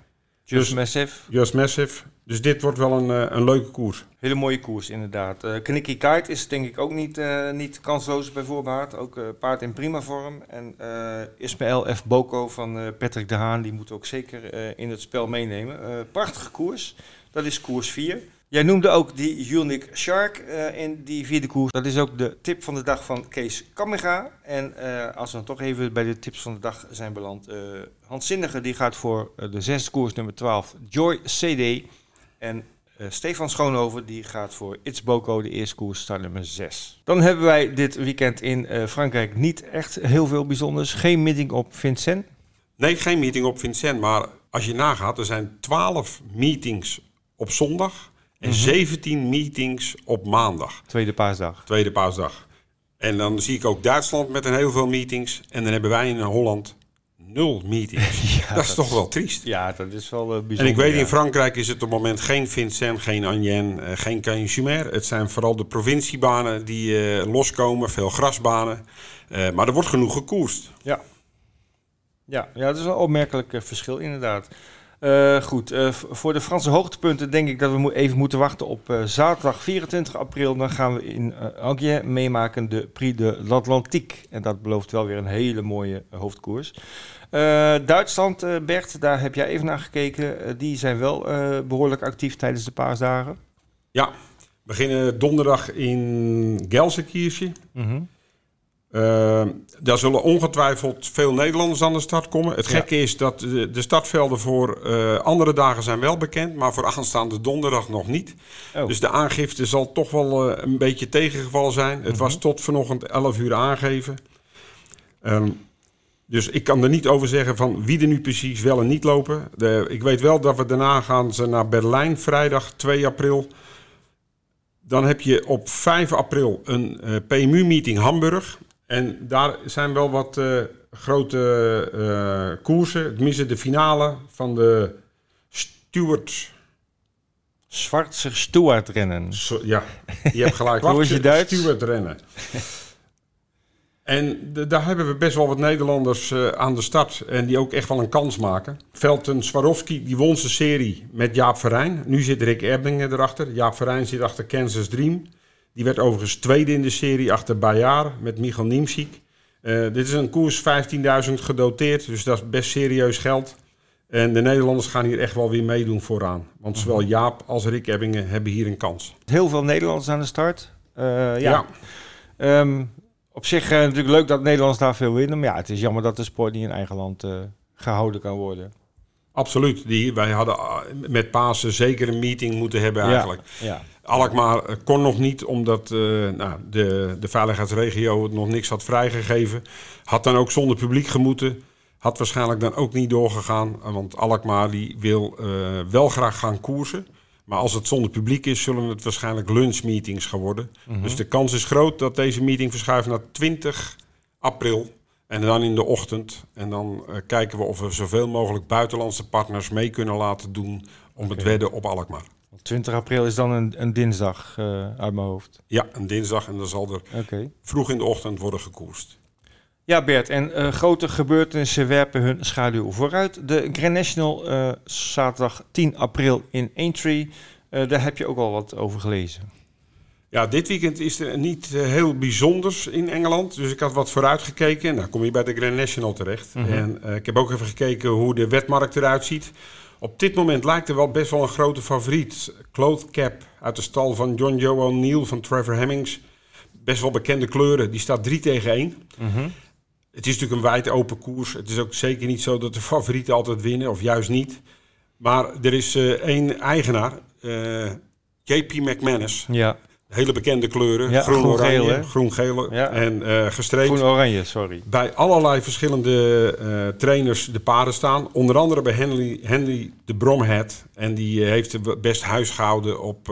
[0.43, 1.15] Just Dus- Massive.
[1.29, 2.03] Just Massive.
[2.23, 4.05] Dus dit wordt wel een, uh, een leuke koers.
[4.19, 5.43] Hele mooie koers, inderdaad.
[5.43, 8.97] Uh, Knikki Kite is denk ik ook niet, uh, niet kansloos bij voorbaat.
[8.97, 10.43] Ook paard in prima vorm.
[10.47, 10.75] En
[11.37, 12.05] Ismaël F.
[12.05, 16.07] Boko van Patrick de Haan, die moet ook zeker in het spel meenemen.
[16.11, 16.95] prachtige koers.
[17.31, 18.21] Dat is koers 4.
[18.47, 20.37] Jij noemde ook die Unique Shark
[20.75, 21.71] in die vierde koers.
[21.71, 24.31] Dat is ook de tip van de dag van Kees Kamega.
[24.43, 24.75] En
[25.15, 27.49] als we dan toch even bij de tips van de dag zijn beland.
[27.49, 31.83] Uh, die gaat voor de zesde koers nummer 12 Joy CD.
[32.41, 32.63] En
[33.09, 37.01] Stefan Schoonhoven die gaat voor It's Boko, de eerste koers, start nummer 6.
[37.03, 40.93] Dan hebben wij dit weekend in Frankrijk niet echt heel veel bijzonders.
[40.93, 42.25] Geen meeting op Vincent.
[42.75, 43.99] Nee, geen meeting op Vincent.
[43.99, 47.01] Maar als je nagaat, er zijn 12 meetings
[47.35, 49.29] op zondag en 17 mhm.
[49.29, 50.81] meetings op maandag.
[50.85, 51.65] Tweede paasdag.
[51.65, 52.47] Tweede paasdag.
[52.97, 55.41] En dan zie ik ook Duitsland met een heel veel meetings.
[55.49, 56.75] En dan hebben wij in Holland
[57.33, 58.37] nul meetings.
[58.47, 59.43] ja, dat is toch wel triest.
[59.43, 60.59] Ja, dat is wel uh, bijzonder.
[60.59, 63.91] En ik weet, in Frankrijk is het op het moment geen Vincent, geen Anienne, uh,
[63.93, 64.93] geen Canjumer.
[64.93, 68.85] Het zijn vooral de provinciebanen die uh, loskomen, veel grasbanen.
[69.53, 70.71] maar er wordt genoeg gekoerst.
[70.81, 71.01] Ja.
[72.25, 74.47] Ja, ja, dat is een opmerkelijk verschil inderdaad.
[75.01, 78.67] Uh, goed, uh, voor de Franse hoogtepunten denk ik dat we mo even moeten wachten
[78.67, 80.55] op uh, zaterdag 24 april.
[80.55, 84.17] Dan gaan we in Angers meemaken de Prix de l'Atlantique.
[84.29, 86.73] En dat belooft wel weer een hele mooie hoofdkoers.
[87.85, 90.57] Duitsland, Bert, daar heb jij even naar gekeken.
[90.57, 91.19] die zijn wel
[91.67, 93.37] behoorlijk actief tijdens de paasdagen.
[93.91, 97.53] Ja, we beginnen donderdag in Gelsenkirchen.
[97.73, 98.09] Mm
[98.91, 99.43] uh,
[99.79, 102.55] daar zullen ongetwijfeld veel Nederlanders aan de start komen.
[102.55, 106.73] Het gekke is dat de, de startvelden voor uh, andere dagen zijn wel bekend, maar
[106.73, 108.35] voor aanstaande donderdag nog niet.
[108.75, 108.87] Oh.
[108.87, 111.97] Dus de aangifte zal toch wel uh, een beetje tegengevallen zijn.
[111.97, 112.17] Het mm -hmm.
[112.17, 114.17] was tot vanochtend 11 uur aangeven.
[115.23, 115.59] Um,
[116.31, 119.03] dus ik kan er niet over zeggen van wie er nu precies wel en niet
[119.03, 119.47] lopen.
[119.55, 123.47] De, ik weet wel dat we daarna gaan ze naar Berlijn, vrijdag 2 april.
[124.81, 128.59] Dan heb je op 5 april een uh, PMU-meeting Hamburg.
[128.85, 133.15] En daar zijn wel wat uh, grote uh, koersen.
[133.15, 134.95] Tenminste, de finale van de
[135.49, 136.51] Stuart...
[137.67, 139.33] Zwartse Stuart-rennen.
[139.33, 139.83] So, ja,
[140.33, 140.83] je hebt gelijk.
[140.83, 141.55] Hoe is je Duits?
[141.55, 142.19] Stuart-rennen.
[144.03, 147.23] En de, daar hebben we best wel wat Nederlanders uh, aan de start.
[147.27, 148.79] En die ook echt wel een kans maken.
[148.91, 152.03] Velten Swarovski, die won zijn serie met Jaap Verijn.
[152.05, 153.51] Nu zit Rick Erbingen erachter.
[153.51, 155.21] Jaap Verijn zit achter Kansas Dream.
[155.73, 159.21] Die werd overigens tweede in de serie achter Bayard met Michal Niemsik.
[159.61, 160.63] Uh, dit is een koers
[161.27, 163.55] 15.000 gedoteerd, dus dat is best serieus geld.
[164.09, 166.47] En de Nederlanders gaan hier echt wel weer meedoen vooraan.
[166.59, 167.07] Want zowel mhm.
[167.07, 169.15] Jaap als Rick Ebbingen hebben hier een kans.
[169.25, 170.71] Heel veel Nederlanders aan de start.
[170.97, 171.03] Uh,
[171.39, 171.65] ja.
[172.37, 172.59] ja.
[172.59, 172.91] Um,
[173.33, 175.39] op zich uh, natuurlijk leuk dat Nederlanders daar veel winnen.
[175.39, 177.25] Maar ja, het is jammer dat de sport niet in eigen land
[177.75, 178.73] gehouden kan worden.
[179.31, 179.87] Absoluut.
[179.87, 180.57] Die, wij hadden
[181.09, 183.41] met Pasen zeker een meeting moeten hebben eigenlijk.
[183.59, 183.81] Ja, ja.
[184.03, 189.63] Alkmaar eh, kon nog niet, omdat uh, nou, de, de veiligheidsregio nog niks had vrijgegeven.
[190.03, 191.63] Had dan ook zonder publiek gemoeten.
[191.97, 193.75] Had waarschijnlijk dan ook niet doorgegaan.
[193.83, 195.47] Want Alkmaar die wil uh,
[195.89, 197.07] wel graag gaan koersen.
[197.51, 200.71] Maar als het zonder publiek is, zullen het waarschijnlijk lunchmeetings gaan worden.
[200.85, 201.01] Mhm.
[201.01, 203.97] Dus de kans is groot dat deze meeting verschuift naar 20
[204.39, 204.93] april.
[205.27, 206.45] En dan in de ochtend.
[206.53, 210.85] En dan uh, kijken we of we zoveel mogelijk buitenlandse partners mee kunnen laten doen
[211.13, 211.35] om okay.
[211.35, 212.23] het wedden op Alkmaar.
[212.61, 214.65] 20 april is dan een, een dinsdag uh,
[214.97, 215.59] uit mijn hoofd.
[215.67, 217.51] Ja, een dinsdag en dan zal er okay.
[217.61, 219.19] vroeg in de ochtend worden gekoerst.
[219.85, 223.47] Ja, Bert, en uh, grote gebeurtenissen werpen hun schaduw vooruit.
[223.47, 227.29] De Grand National uh, zaterdag 10 april in Aintree.
[227.69, 229.41] daar heb je ook al wat over gelezen.
[230.29, 233.55] Ja, dit weekend is er niet heel bijzonders in Engeland.
[233.55, 234.89] Dus ik had wat vooruitgekeken.
[234.89, 236.55] En dan kom je bij de Grand National terecht.
[236.55, 236.73] Mm -hmm.
[236.73, 239.51] En ik heb ook even gekeken hoe de wetmarkt eruit ziet.
[239.99, 242.53] Op dit moment lijkt er wel best wel een grote favoriet.
[242.71, 246.19] Cloth Cap uit de stal van John Joe O'Neill van Trevor Hemmings.
[246.71, 247.91] Best wel bekende kleuren.
[247.91, 249.03] Die staat 3 tegen 1.
[249.17, 249.51] Mm
[250.21, 251.53] Het is natuurlijk een wijd open koers.
[251.53, 254.61] Het is ook zeker niet zo dat de favorieten altijd winnen, of juist niet.
[255.17, 257.91] Maar er is uh, één eigenaar, uh, eh,
[258.43, 259.45] JP McManus.
[259.51, 261.09] Ja hele bekende kleuren.
[261.09, 262.89] Ja, groen-oranje, groen-geel ja.
[262.89, 263.87] en uh, gestreept.
[263.87, 264.81] Groen-oranje, sorry.
[264.85, 268.27] Bij allerlei verschillende trainers de paarden staan.
[268.31, 270.85] Onder andere bij Henry, Henry de Bromhead.
[270.95, 273.27] En die heeft best huis gehouden op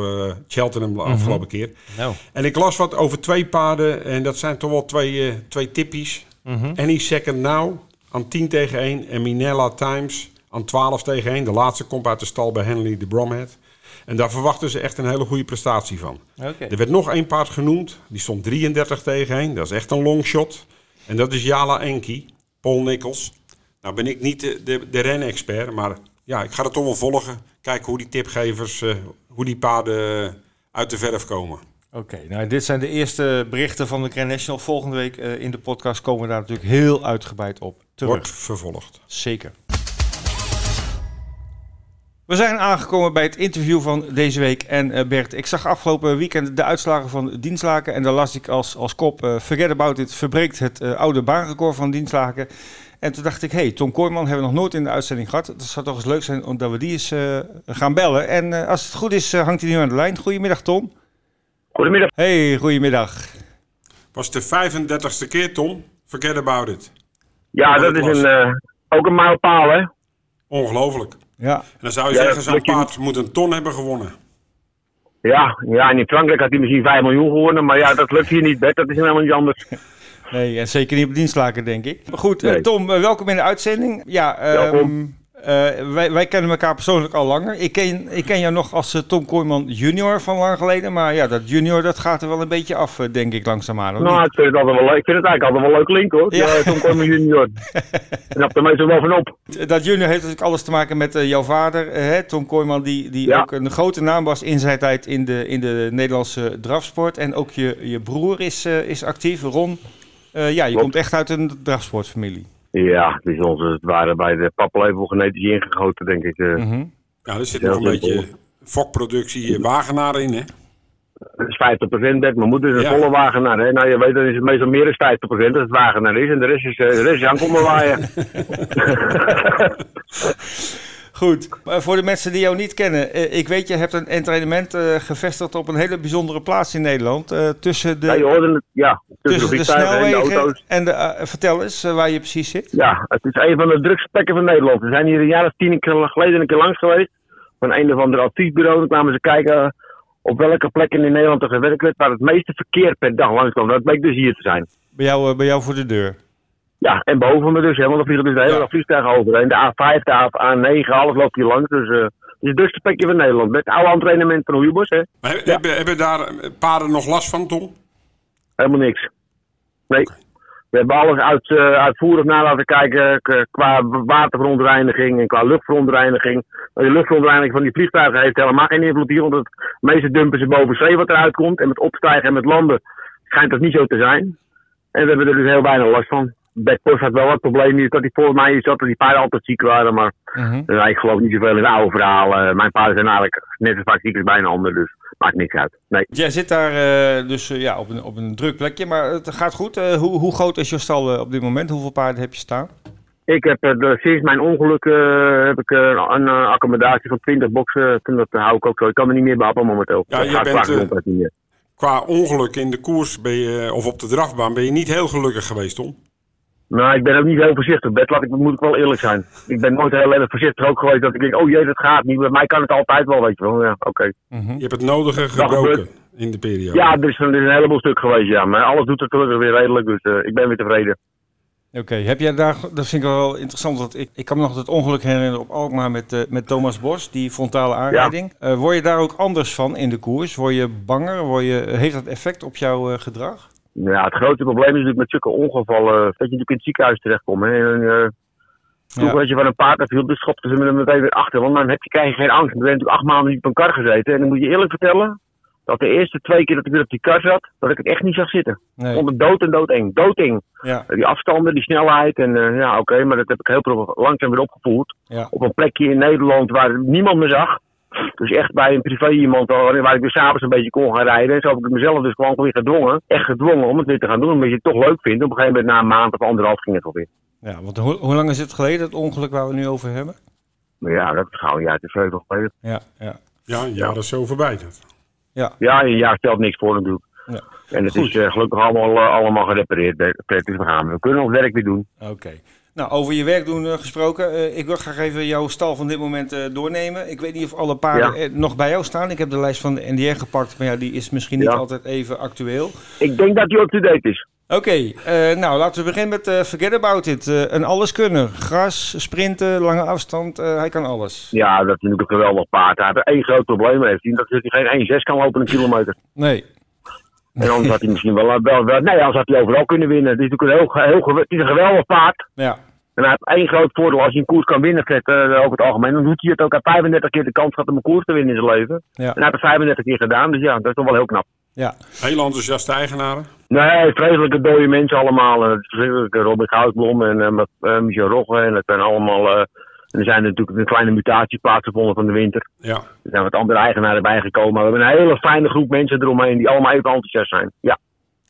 [0.47, 1.47] Cheltenham de afgelopen mm -hmm.
[1.47, 1.69] keer.
[1.97, 2.13] No.
[2.33, 4.03] En ik las wat over twee paarden.
[4.03, 6.25] En dat zijn toch wel twee, twee tippies.
[6.49, 6.73] Mm -hmm.
[6.75, 7.79] Any Second Now
[8.11, 9.07] aan 10 tegen 1.
[9.07, 11.43] En Minella Times aan 12 tegen 1.
[11.43, 13.57] De laatste komt uit de stal bij Henry de Bromhead.
[14.05, 16.19] En daar verwachten ze echt een hele goede prestatie van.
[16.37, 16.67] Okay.
[16.67, 17.99] Er werd nog één paard genoemd.
[18.07, 19.55] Die stond 33 tegen 1.
[19.55, 20.65] Dat is echt een longshot.
[21.05, 22.25] En dat is Jala Enki,
[22.61, 23.33] Paul Nichols.
[23.81, 26.95] Nou ben ik niet de, de, de renexpert, maar ja, ik ga het toch wel
[26.95, 27.39] volgen.
[27.61, 28.95] Kijken hoe die tipgevers, eh,
[29.27, 30.35] hoe die paarden
[30.71, 31.59] uit de verf komen.
[31.91, 34.59] Oké, nou dit zijn de eerste berichten van de Grand National.
[34.59, 38.13] Volgende week eh, in de podcast komen we daar natuurlijk heel uitgebreid op terug.
[38.13, 39.01] Wordt vervolgd.
[39.05, 39.51] Zeker.
[42.25, 44.63] We zijn aangekomen bij het interview van deze week.
[44.63, 47.93] En uh, Bert, ik zag afgelopen weekend de uitslagen van Dienstlaken.
[47.93, 51.21] En daar las ik als, als kop, uh, forget about it, verbreekt het uh, oude
[51.21, 52.47] baanrecord van Dienstlaken.
[52.99, 55.47] En toen dacht ik, hey, Tom Kooijman hebben we nog nooit in de uitzending gehad.
[55.47, 57.13] Het zou toch eens leuk zijn omdat we die eens
[57.65, 58.27] gaan bellen.
[58.27, 60.17] En als het goed is, hangt hij nu aan de lijn.
[60.17, 60.91] Goedemiddag, Tom.
[61.71, 62.09] Goedemiddag.
[62.15, 63.27] Hey, goedemiddag.
[64.13, 65.83] Was de 35ste keer, Tom?
[66.05, 66.91] Forget about it.
[67.51, 69.85] Ja, dat is een, ook een mijlpaal, hè?
[70.47, 71.13] Ongelooflijk.
[71.37, 71.55] Ja.
[71.55, 74.11] En dan zou je ja, zeggen, zo'n paard moet een ton hebben gewonnen.
[75.21, 77.65] Ja, ja, en in Frankrijk had hij misschien 5 miljoen gewonnen.
[77.65, 78.75] Maar ja, dat lukt hier niet, Bert.
[78.75, 79.65] Dat is helemaal niet anders.
[80.31, 82.09] Nee, en zeker niet op dienstlaken, denk ik.
[82.09, 82.61] Maar goed, nee.
[82.61, 84.03] Tom, welkom in de uitzending.
[84.05, 87.55] Ja, um, uh, wij, wij, kennen elkaar persoonlijk al langer.
[87.59, 90.93] Ik ken, ik ken jou nog als uh, Tom Kooijman junior van lang geleden.
[90.93, 94.03] Maar ja, dat junior dat gaat er wel een beetje af, uh, denk ik, langzaamaan.
[94.03, 94.97] Nou, ik vind, het altijd wel leuk.
[94.97, 96.35] ik vind het eigenlijk altijd wel leuk link, hoor.
[96.35, 96.63] Ja.
[96.63, 97.47] Tom Kooijman junior.
[98.29, 99.37] Knap er meestal wel van op.
[99.67, 102.83] Dat junior heeft natuurlijk alles te maken met jouw vader, hè, Tom Kooijman.
[102.83, 103.41] Die, die ja.
[103.41, 107.17] ook een grote naam was in zijn tijd in de, in de Nederlandse drafsport.
[107.17, 109.79] En ook je, je broer is, is actief, Ron.
[110.31, 110.81] ja, je Klopt.
[110.81, 112.45] komt echt uit een drafsportfamilie.
[112.71, 116.37] Ja, het, is ons, het waren bij de paplepel genetisch ingegoten, denk ik.
[116.37, 116.55] Uh.
[116.55, 116.93] Mm -hmm.
[117.23, 118.25] Ja, er zit nog een beetje
[118.63, 120.41] fokproductie Wagenaar in, hè?
[121.35, 121.59] Dat is
[122.15, 122.35] 50% Bert.
[122.35, 122.97] Mijn moeder is een ja.
[122.97, 123.59] volle Wagenaar.
[123.59, 123.71] Hè?
[123.71, 126.29] Nou, je weet, dan is het meestal meer dan 50% dat het Wagenaar is.
[126.29, 127.99] En de rest is, uh, de rest is aankomen waaien.
[131.19, 133.17] Goed, voor de mensen die jou niet kennen.
[133.17, 136.81] Uh, ik weet, je hebt een entrainement uh, gevestigd op een hele bijzondere plaats in
[136.81, 137.31] Nederland.
[137.31, 140.35] Uh, tussen de, ja, je hoorde het, ja, tussen, tussen de, de snelwegen en de
[140.35, 140.63] auto's.
[140.67, 142.71] En de, vertel eens waar je precies zit.
[142.71, 144.81] Ja, het is een van de drukste plekken van Nederland.
[144.81, 147.09] We zijn hier een jaar of tien geleden een keer langs geweest.
[147.59, 148.79] Van een of ander adviesbureau.
[148.79, 149.75] Dan kwamen ze kijken
[150.21, 151.97] op welke plekken in Nederland er gewerkt werd.
[151.97, 153.67] Waar het meeste verkeer per dag langskwam.
[153.67, 154.65] Dat bleek dus hier te zijn.
[154.89, 156.15] Bij jou, bij jou voor de deur?
[156.79, 158.67] Ja, en boven me dus, hè, want dan vliegen dus de hele ja.
[158.67, 159.47] vliegtuigen overheen.
[159.47, 161.69] De A5, de A9, alles loopt hier langs.
[161.69, 162.05] Dus uh,
[162.39, 163.51] het is het plekje van Nederland.
[163.51, 165.01] Met oude entrainement van Oeibos, hè.
[165.21, 165.51] Maar ja.
[165.51, 167.73] hebben, hebben daar paarden nog last van, Tom?
[168.55, 169.09] Helemaal niks.
[169.87, 170.01] Nee.
[170.01, 170.17] Okay.
[170.69, 176.43] We hebben alles uit, uh, uitvoerig naar laten kijken qua waterverontreiniging en qua luchtverontreiniging.
[176.73, 179.47] De luchtverontreiniging van die vliegtuigen heeft helemaal geen invloed hier, want het
[179.79, 181.59] meeste dumpen ze boven zee wat eruit komt.
[181.59, 182.81] En met opstijgen en met landen
[183.23, 184.37] schijnt dat niet zo te zijn.
[184.91, 186.33] En we hebben er dus heel weinig last van.
[186.53, 187.89] Backpost had wel wat problemen.
[187.89, 189.93] Dat hij voor mij zat dat die paarden altijd ziek waren.
[189.93, 190.61] Maar uh -huh.
[190.65, 192.55] uh, ik geloof niet zoveel in de oude verhalen.
[192.55, 194.73] mijn paarden zijn eigenlijk net zo vaak ziek als bijna ander.
[194.73, 195.77] Dus maakt niks uit.
[195.87, 196.05] Nee.
[196.09, 198.85] Jij zit daar uh, dus uh, ja, op, een, op een druk plekje.
[198.85, 199.75] Maar het gaat goed.
[199.75, 201.69] hoe, hoe groot is je stal op dit moment?
[201.69, 202.67] Hoeveel paarden heb je staan?
[203.25, 203.57] Ik heb
[203.99, 204.83] sinds mijn ongeluk
[205.45, 207.99] heb ik een accommodatie van 20 boxen.
[208.03, 208.87] Dat hou ik ook zo.
[208.87, 210.05] Ik kan me niet meer behappen momenteel.
[210.07, 211.31] Ja, je bent, niet meer.
[211.75, 215.07] Qua ongeluk in de koers ben je, of op de drafbaan ben je niet heel
[215.07, 215.95] gelukkig geweest, Tom?
[216.69, 217.91] Nou, ik ben ook niet heel voorzichtig.
[217.91, 219.25] Bed, laat ik, moet ik wel eerlijk zijn.
[219.47, 222.03] Ik ben nooit heel erg voorzichtig ook geweest dat ik denk, oh jee, dat gaat
[222.03, 222.19] niet.
[222.19, 223.63] Bij mij kan het altijd wel, weet je wel.
[223.63, 223.87] Ja, oké.
[223.87, 224.13] Okay.
[224.27, 224.55] Mm -hmm.
[224.55, 226.77] Je hebt het nodige gebroken in de periode.
[226.77, 228.45] Ja, er is, er is een heleboel stuk geweest, ja.
[228.45, 230.97] Maar alles doet het gelukkig weer redelijk, dus uh, ik ben weer tevreden.
[231.71, 232.03] Oké, okay.
[232.03, 234.69] heb jij daar, dat vind ik wel interessant, want ik, ik kan me nog het
[234.69, 238.33] ongeluk herinneren op Alkmaar met, uh, met Thomas Bos, die frontale aanrijding.
[238.39, 238.51] Ja.
[238.51, 240.35] Uh, word je daar ook anders van in de koers?
[240.35, 241.23] Word je banger?
[241.23, 243.47] Word je, heeft dat effect op jouw gedrag?
[243.83, 246.99] Ja, het grote probleem is natuurlijk met zulke ongevallen dat je natuurlijk in het ziekenhuis
[246.99, 247.43] terechtkomt.
[247.43, 248.07] En, uh,
[248.87, 249.21] Vroeger ja.
[249.21, 251.41] als je van een paard viel, dus schopten ze me meteen weer achter.
[251.41, 252.53] Want dan heb je, krijg je geen angst.
[252.53, 254.13] Dan ben je natuurlijk acht maanden niet op een kar gezeten.
[254.13, 255.19] En dan moet je eerlijk vertellen,
[255.65, 257.85] dat de eerste twee keer dat ik weer op die kar zat, dat ik het
[257.85, 258.59] echt niet zag zitten.
[258.75, 258.93] Nee.
[258.93, 259.95] Vond het dood en doodeng.
[259.95, 260.41] Doodeng.
[260.61, 260.83] Ja.
[260.87, 262.17] Die afstanden, die snelheid.
[262.17, 264.95] En uh, ja, oké, okay, maar dat heb ik heel langzaam weer opgevoerd.
[265.03, 265.27] Ja.
[265.29, 267.59] Op een plekje in Nederland waar niemand me zag.
[268.15, 271.35] Dus echt bij een privé iemand waar ik weer s'avonds een beetje kon gaan rijden.
[271.35, 273.01] En zo heb ik mezelf dus gewoon weer gedwongen.
[273.07, 274.31] Echt gedwongen om het weer te gaan doen.
[274.31, 275.23] Omdat je het toch leuk vindt.
[275.23, 277.07] Op een gegeven moment na een maand of anderhalf ging het alweer.
[277.41, 280.15] Ja, want hoe, hoe lang is het geleden, het ongeluk waar we nu over hebben?
[280.77, 282.51] Maar ja, dat is gauw een jaar te zeven geleden.
[282.61, 283.15] Ja, ja.
[283.43, 283.99] Ja, een jaar ja.
[283.99, 284.57] is zo voorbij.
[284.57, 284.81] Dat.
[285.33, 285.51] Ja.
[285.59, 287.05] ja, een jaar stelt niks voor natuurlijk.
[287.25, 287.41] Ja.
[287.69, 288.07] En het Goed.
[288.07, 289.97] is uh, gelukkig allemaal, uh, allemaal gerepareerd.
[289.97, 290.89] Dus we gaan.
[290.89, 291.87] We kunnen ons werk weer doen.
[291.99, 292.11] Oké.
[292.11, 292.41] Okay.
[292.79, 294.33] Nou, over je werk doen uh, gesproken.
[294.33, 297.11] Uh, ik wil graag even jouw stal van dit moment uh, doornemen.
[297.11, 298.27] Ik weet niet of alle paarden ja.
[298.31, 299.11] nog bij jou staan.
[299.11, 301.85] Ik heb de lijst van de NDR gepakt, maar ja, die is misschien niet altijd
[301.85, 302.69] even actueel.
[302.99, 304.27] Ik denk dat die up-to-date is.
[304.47, 307.27] Oké, okay, nou laten we beginnen met Forget About It.
[307.27, 308.27] een alleskunner.
[308.27, 311.27] Gras, sprinten, lange afstand, hij kan alles.
[311.31, 312.77] Ja, dat is natuurlijk een geweldig paard.
[312.77, 314.03] Hij heeft één groot probleem heeft.
[314.03, 315.95] Dat hij geen 1,6 kan lopen een kilometer.
[316.13, 316.45] Nee.
[317.33, 318.79] En anders had hij misschien wel, wel, wel...
[318.79, 320.11] Nee, anders had hij overal kunnen winnen.
[320.11, 322.27] Het is natuurlijk een heel, heel, het is een geweldig paard.
[322.33, 322.57] Ja.
[322.99, 323.99] En hij heeft één groot voordeel.
[324.01, 326.41] Als hij een koers kan winnen, Fred, eh, over het algemeen, dan doet hij het
[326.41, 326.51] ook.
[326.51, 328.83] Hij heeft 35 keer de kans gehad om een koers te winnen in zijn leven.
[328.91, 329.05] Ja.
[329.05, 330.31] En hij heeft het 35 keer gedaan.
[330.31, 331.25] Dus ja, dat is toch wel heel knap.
[331.53, 333.25] Ja, Heel enthousiaste eigenaren.
[333.47, 335.51] Nee, vreselijke dode mensen allemaal.
[335.51, 336.15] Is verschrikkelijk.
[336.15, 338.37] Robin Goudblom en eh, eh, Michel Rogge.
[338.37, 339.29] En het zijn allemaal...
[339.29, 339.43] eh,
[339.89, 342.47] en er zijn natuurlijk een kleine mutatie plaatsgevonden van de winter.
[342.57, 342.75] Ja.
[342.75, 344.53] Er zijn wat andere eigenaren bijgekomen.
[344.53, 347.51] We hebben een hele fijne groep mensen eromheen die allemaal even enthousiast zijn.
[347.59, 347.77] Ja.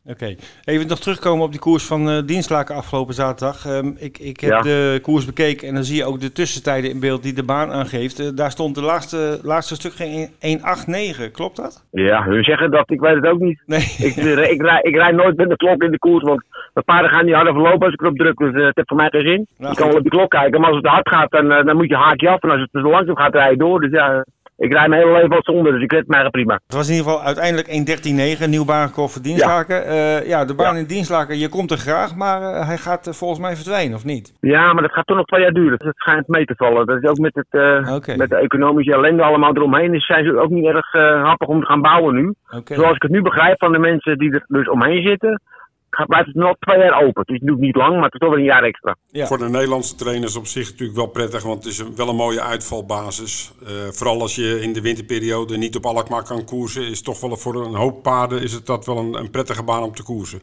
[0.05, 0.35] Oké.
[0.63, 3.65] Even nog terugkomen op die koers van eh Dienstlaken afgelopen zaterdag.
[3.65, 4.61] Ehm, ik, ik heb Ja.
[4.61, 7.71] de koers bekeken en dan zie je ook de tussentijden in beeld die de baan
[7.71, 8.19] aangeeft.
[8.19, 11.85] Eh, daar stond de laatste, laatste stuk geen 1.8.9, klopt dat?
[11.91, 13.61] Ja, hun zeggen dat, ik weet het ook niet.
[13.65, 13.79] Nee.
[13.97, 16.81] Ik, eh, ik, rij, ik rijd nooit met de klok in de koers, want de
[16.81, 18.37] paarden gaan niet harder verlopen als ik erop druk.
[18.37, 19.47] Dus eh, het heeft voor mij geen zin.
[19.57, 21.47] Nou, je kan wel op de klok kijken, maar als het te hard gaat, dan,
[21.65, 22.41] dan moet je haakje af.
[22.43, 23.79] En als het te langzaam gaat, rij je door.
[23.81, 24.25] Dus ja,
[24.59, 26.53] ik rijd mijn hele leven al zonder, dus ik red mij prima.
[26.53, 27.67] Het was in ieder geval uiteindelijk
[28.43, 29.93] 1.13.9, nieuw baanrecord voor Dienstlaken.
[29.93, 30.79] Ja, ja de baan Ja.
[30.79, 34.05] in Dienstlaken, je komt er graag, maar eh, hij gaat eh, volgens mij verdwijnen, of
[34.05, 34.33] niet?
[34.39, 35.77] Ja, maar dat gaat toch nog twee jaar duren.
[35.77, 36.85] Dus het schijnt mee te vallen.
[36.85, 39.91] Dat is ook met, het, eh, met de economische ellende allemaal eromheen.
[39.91, 42.33] Dus zijn ze ook niet erg eh, happig om te gaan bouwen nu.
[42.65, 45.41] Zoals ik het nu begrijp van de mensen die er dus omheen zitten,
[46.07, 47.21] blijft het nog twee jaar open.
[47.21, 48.95] Het is natuurlijk niet lang, maar het is toch wel een jaar extra.
[49.07, 49.25] Ja.
[49.25, 52.15] Voor de Nederlandse trainers op zich natuurlijk wel prettig, want het is een, wel een
[52.15, 53.53] mooie uitvalbasis.
[53.65, 57.35] Eh, vooral als je in de winterperiode niet op Alkmaar kan koersen, is toch wel
[57.37, 60.39] voor een hoop paarden is het dat wel een, een prettige baan om te koersen.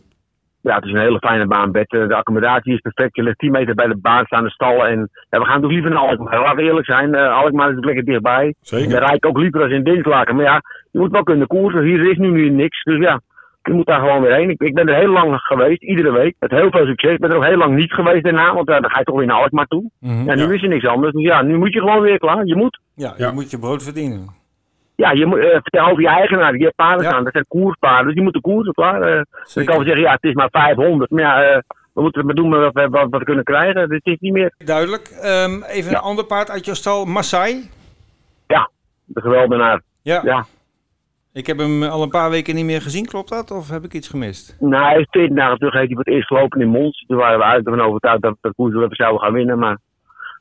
[0.61, 1.72] Ja, het is een hele fijne baan.
[1.72, 1.92] Bed.
[1.92, 3.16] Eh, De accommodatie is perfect.
[3.16, 4.87] Je ligt 10 meter bij de baan staan de stallen.
[4.88, 6.40] En ja, we gaan toch liever naar Alkmaar.
[6.40, 7.14] Laten we eerlijk zijn.
[7.14, 8.54] eh Alkmaar is lekker dichtbij.
[8.61, 8.90] Zeker.
[8.90, 10.37] Daar rijd ik ook liever als in Dinslaken.
[10.37, 11.82] Maar ja, je moet wel kunnen koersen.
[11.82, 12.82] Hier is nu, nu niks.
[12.82, 13.20] Dus ja,
[13.66, 14.50] je moet daar gewoon weer heen.
[14.50, 16.35] Ik, ik ben er heel lang geweest, iedere week.
[16.38, 17.12] Met heel veel succes.
[17.12, 18.55] Ik ben er ook heel lang niet geweest daarna.
[18.55, 19.90] Want eh, dan ga je toch weer naar Alkmaar toe.
[20.00, 20.24] Mhm.
[20.24, 20.50] Ja, nu Ja.
[20.52, 21.12] is er niks anders.
[21.12, 22.44] Dus ja, nu moet je gewoon weer klaar.
[22.44, 22.81] Je moet.
[22.94, 23.26] Ja, Ja.
[23.26, 24.35] je moet je brood verdienen.
[24.94, 26.57] Ja, je moet, eh, vertel over je eigenaar.
[26.57, 27.11] Je hebt paarden Ja.
[27.11, 27.24] staan.
[27.24, 28.05] Dat zijn koerspaarden.
[28.05, 29.02] Dus die moeten koersen, klaar.
[29.02, 29.68] Eh, dus ik Zeker.
[29.68, 31.11] kan wel zeggen, ja, het is maar 500.
[31.11, 31.59] Maar ja, eh,
[31.92, 33.88] we moeten het maar doen met wat we, wat we kunnen krijgen.
[33.88, 34.55] Dus het is niet meer...
[34.59, 35.07] Duidelijk.
[35.22, 35.96] Ehm, even Ja.
[35.96, 37.70] een ander paard uit jouw stal, Masai.
[38.46, 38.70] Ja,
[39.05, 39.81] de geweldenaar.
[40.02, 40.20] Ja.
[40.24, 40.44] Ja.
[41.40, 43.51] Ik heb hem al een paar weken niet meer gezien, klopt dat?
[43.51, 44.57] Of heb ik iets gemist?
[44.61, 47.05] Nou, hij is 14 dagen terug heeft hij voor het eerst gelopen in Mons.
[47.07, 49.59] Toen waren we eigenlijk ervan overtuigd dat de koers even zouden gaan winnen.
[49.59, 49.79] Maar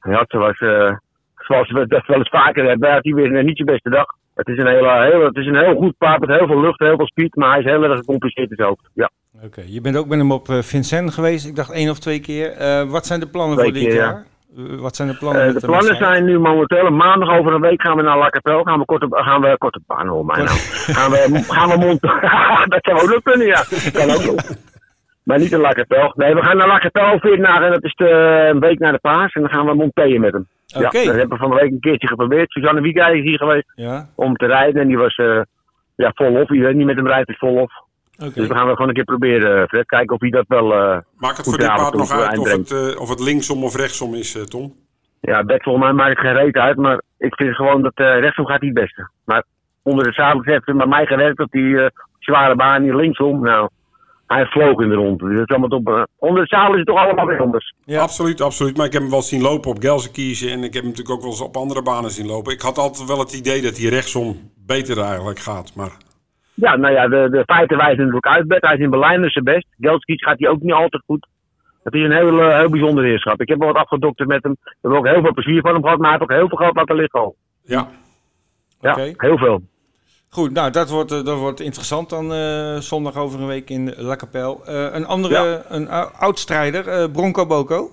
[0.01, 0.91] ja, zoals, eh,
[1.35, 4.05] zoals we dat wel eens vaker hebben, had hij weer niet zijn beste dag.
[4.35, 6.79] Het is een, hele, heel, het is een heel goed paard met heel veel lucht,
[6.79, 7.35] heel veel speed.
[7.35, 8.89] Maar hij is heel erg gecompliceerd in zijn hoofd.
[8.93, 9.09] Ja,
[9.43, 11.47] Oké, je bent ook met hem op eh, Vincent geweest.
[11.47, 12.51] Ik dacht één of twee keer.
[12.51, 14.15] Eh, wat zijn de plannen Twee voor dit keer, jaar?
[14.15, 14.21] Eh,
[14.55, 15.47] wat zijn de plannen?
[15.47, 18.63] Eh, de plannen zijn nu momenteel, maandag over een week gaan we naar La Capelle.
[18.63, 20.57] Gaan we korte, gaan we, korte baan, hoor mij nou.
[20.97, 22.01] Gaan we, gaan we mond,
[22.73, 23.63] dat zou ook nog kunnen, ja.
[23.93, 24.55] Kan ook nog.
[25.23, 26.11] Maar niet in La Capelle.
[26.15, 28.09] Nee, we gaan naar La Capelle 14 dagen en dat is de,
[28.51, 29.33] een week naar de paas.
[29.33, 30.47] En dan gaan we Montpellier met hem.
[30.75, 30.97] Oké.
[30.97, 32.51] Ja, dat hebben we van de week een keertje geprobeerd.
[32.51, 35.41] Suzanne Wiegij is hier geweest Ja, om te rijden en die was eh
[35.95, 36.51] ja, volop.
[36.51, 37.84] Iedereen die met hem rijdt is volop.
[38.17, 38.31] Oké.
[38.33, 39.85] Dus we gaan het gewoon een keer proberen, eh, Fred.
[39.85, 40.73] Kijken of hij dat wel...
[40.73, 43.75] eh, Maakt het voor dit paard nog uit of het, eh, of het linksom of
[43.75, 44.75] rechtsom is, eh, Tom?
[45.21, 48.19] Ja, Bert, volgens mij maakt het geen reet uit, maar ik vind gewoon dat eh
[48.19, 49.09] rechtsom gaat niet het beste.
[49.25, 49.43] Maar
[49.83, 53.41] onder de zadel heeft het bij mij gewerkt op die eh, zware baan, die linksom.
[53.41, 53.69] Nou,
[54.27, 55.19] hij vloog in de rond.
[55.19, 57.73] Dus dat is allemaal op, onder de zadel is het toch allemaal weer anders.
[57.85, 58.01] Ja.
[58.01, 58.77] Absoluut, absoluut.
[58.77, 61.21] Maar ik heb hem wel zien lopen op Gelsenkirchen en ik heb hem natuurlijk ook
[61.21, 62.53] wel eens op andere banen zien lopen.
[62.53, 65.75] Ik had altijd wel het idee dat hij rechtsom beter eigenlijk gaat.
[65.75, 65.91] Maar
[66.55, 68.47] Ja, nou ja, de, de feiten wijzen natuurlijk uit.
[68.47, 69.67] Bert, hij is in Berlijn dus zijn best.
[69.79, 71.27] Gelskies gaat hij ook niet altijd goed.
[71.83, 73.41] Het is een heel, eh, heel bijzonder heerschap.
[73.41, 74.55] Ik heb wel wat afgedokterd met hem.
[74.63, 76.57] We hebben ook heel veel plezier van hem gehad, maar hij heeft ook heel veel
[76.57, 77.35] geld laten liggen al.
[77.63, 77.87] ja,
[78.81, 79.13] Ja, Oké.
[79.17, 79.61] heel veel.
[80.29, 83.93] Goed, nou dat wordt, eh, dat wordt interessant dan eh, zondag over een week in
[83.97, 84.57] La Capelle.
[84.93, 85.61] Een andere, Ja.
[85.67, 87.89] een ou- oud-strijder, eh, Bronco Boko.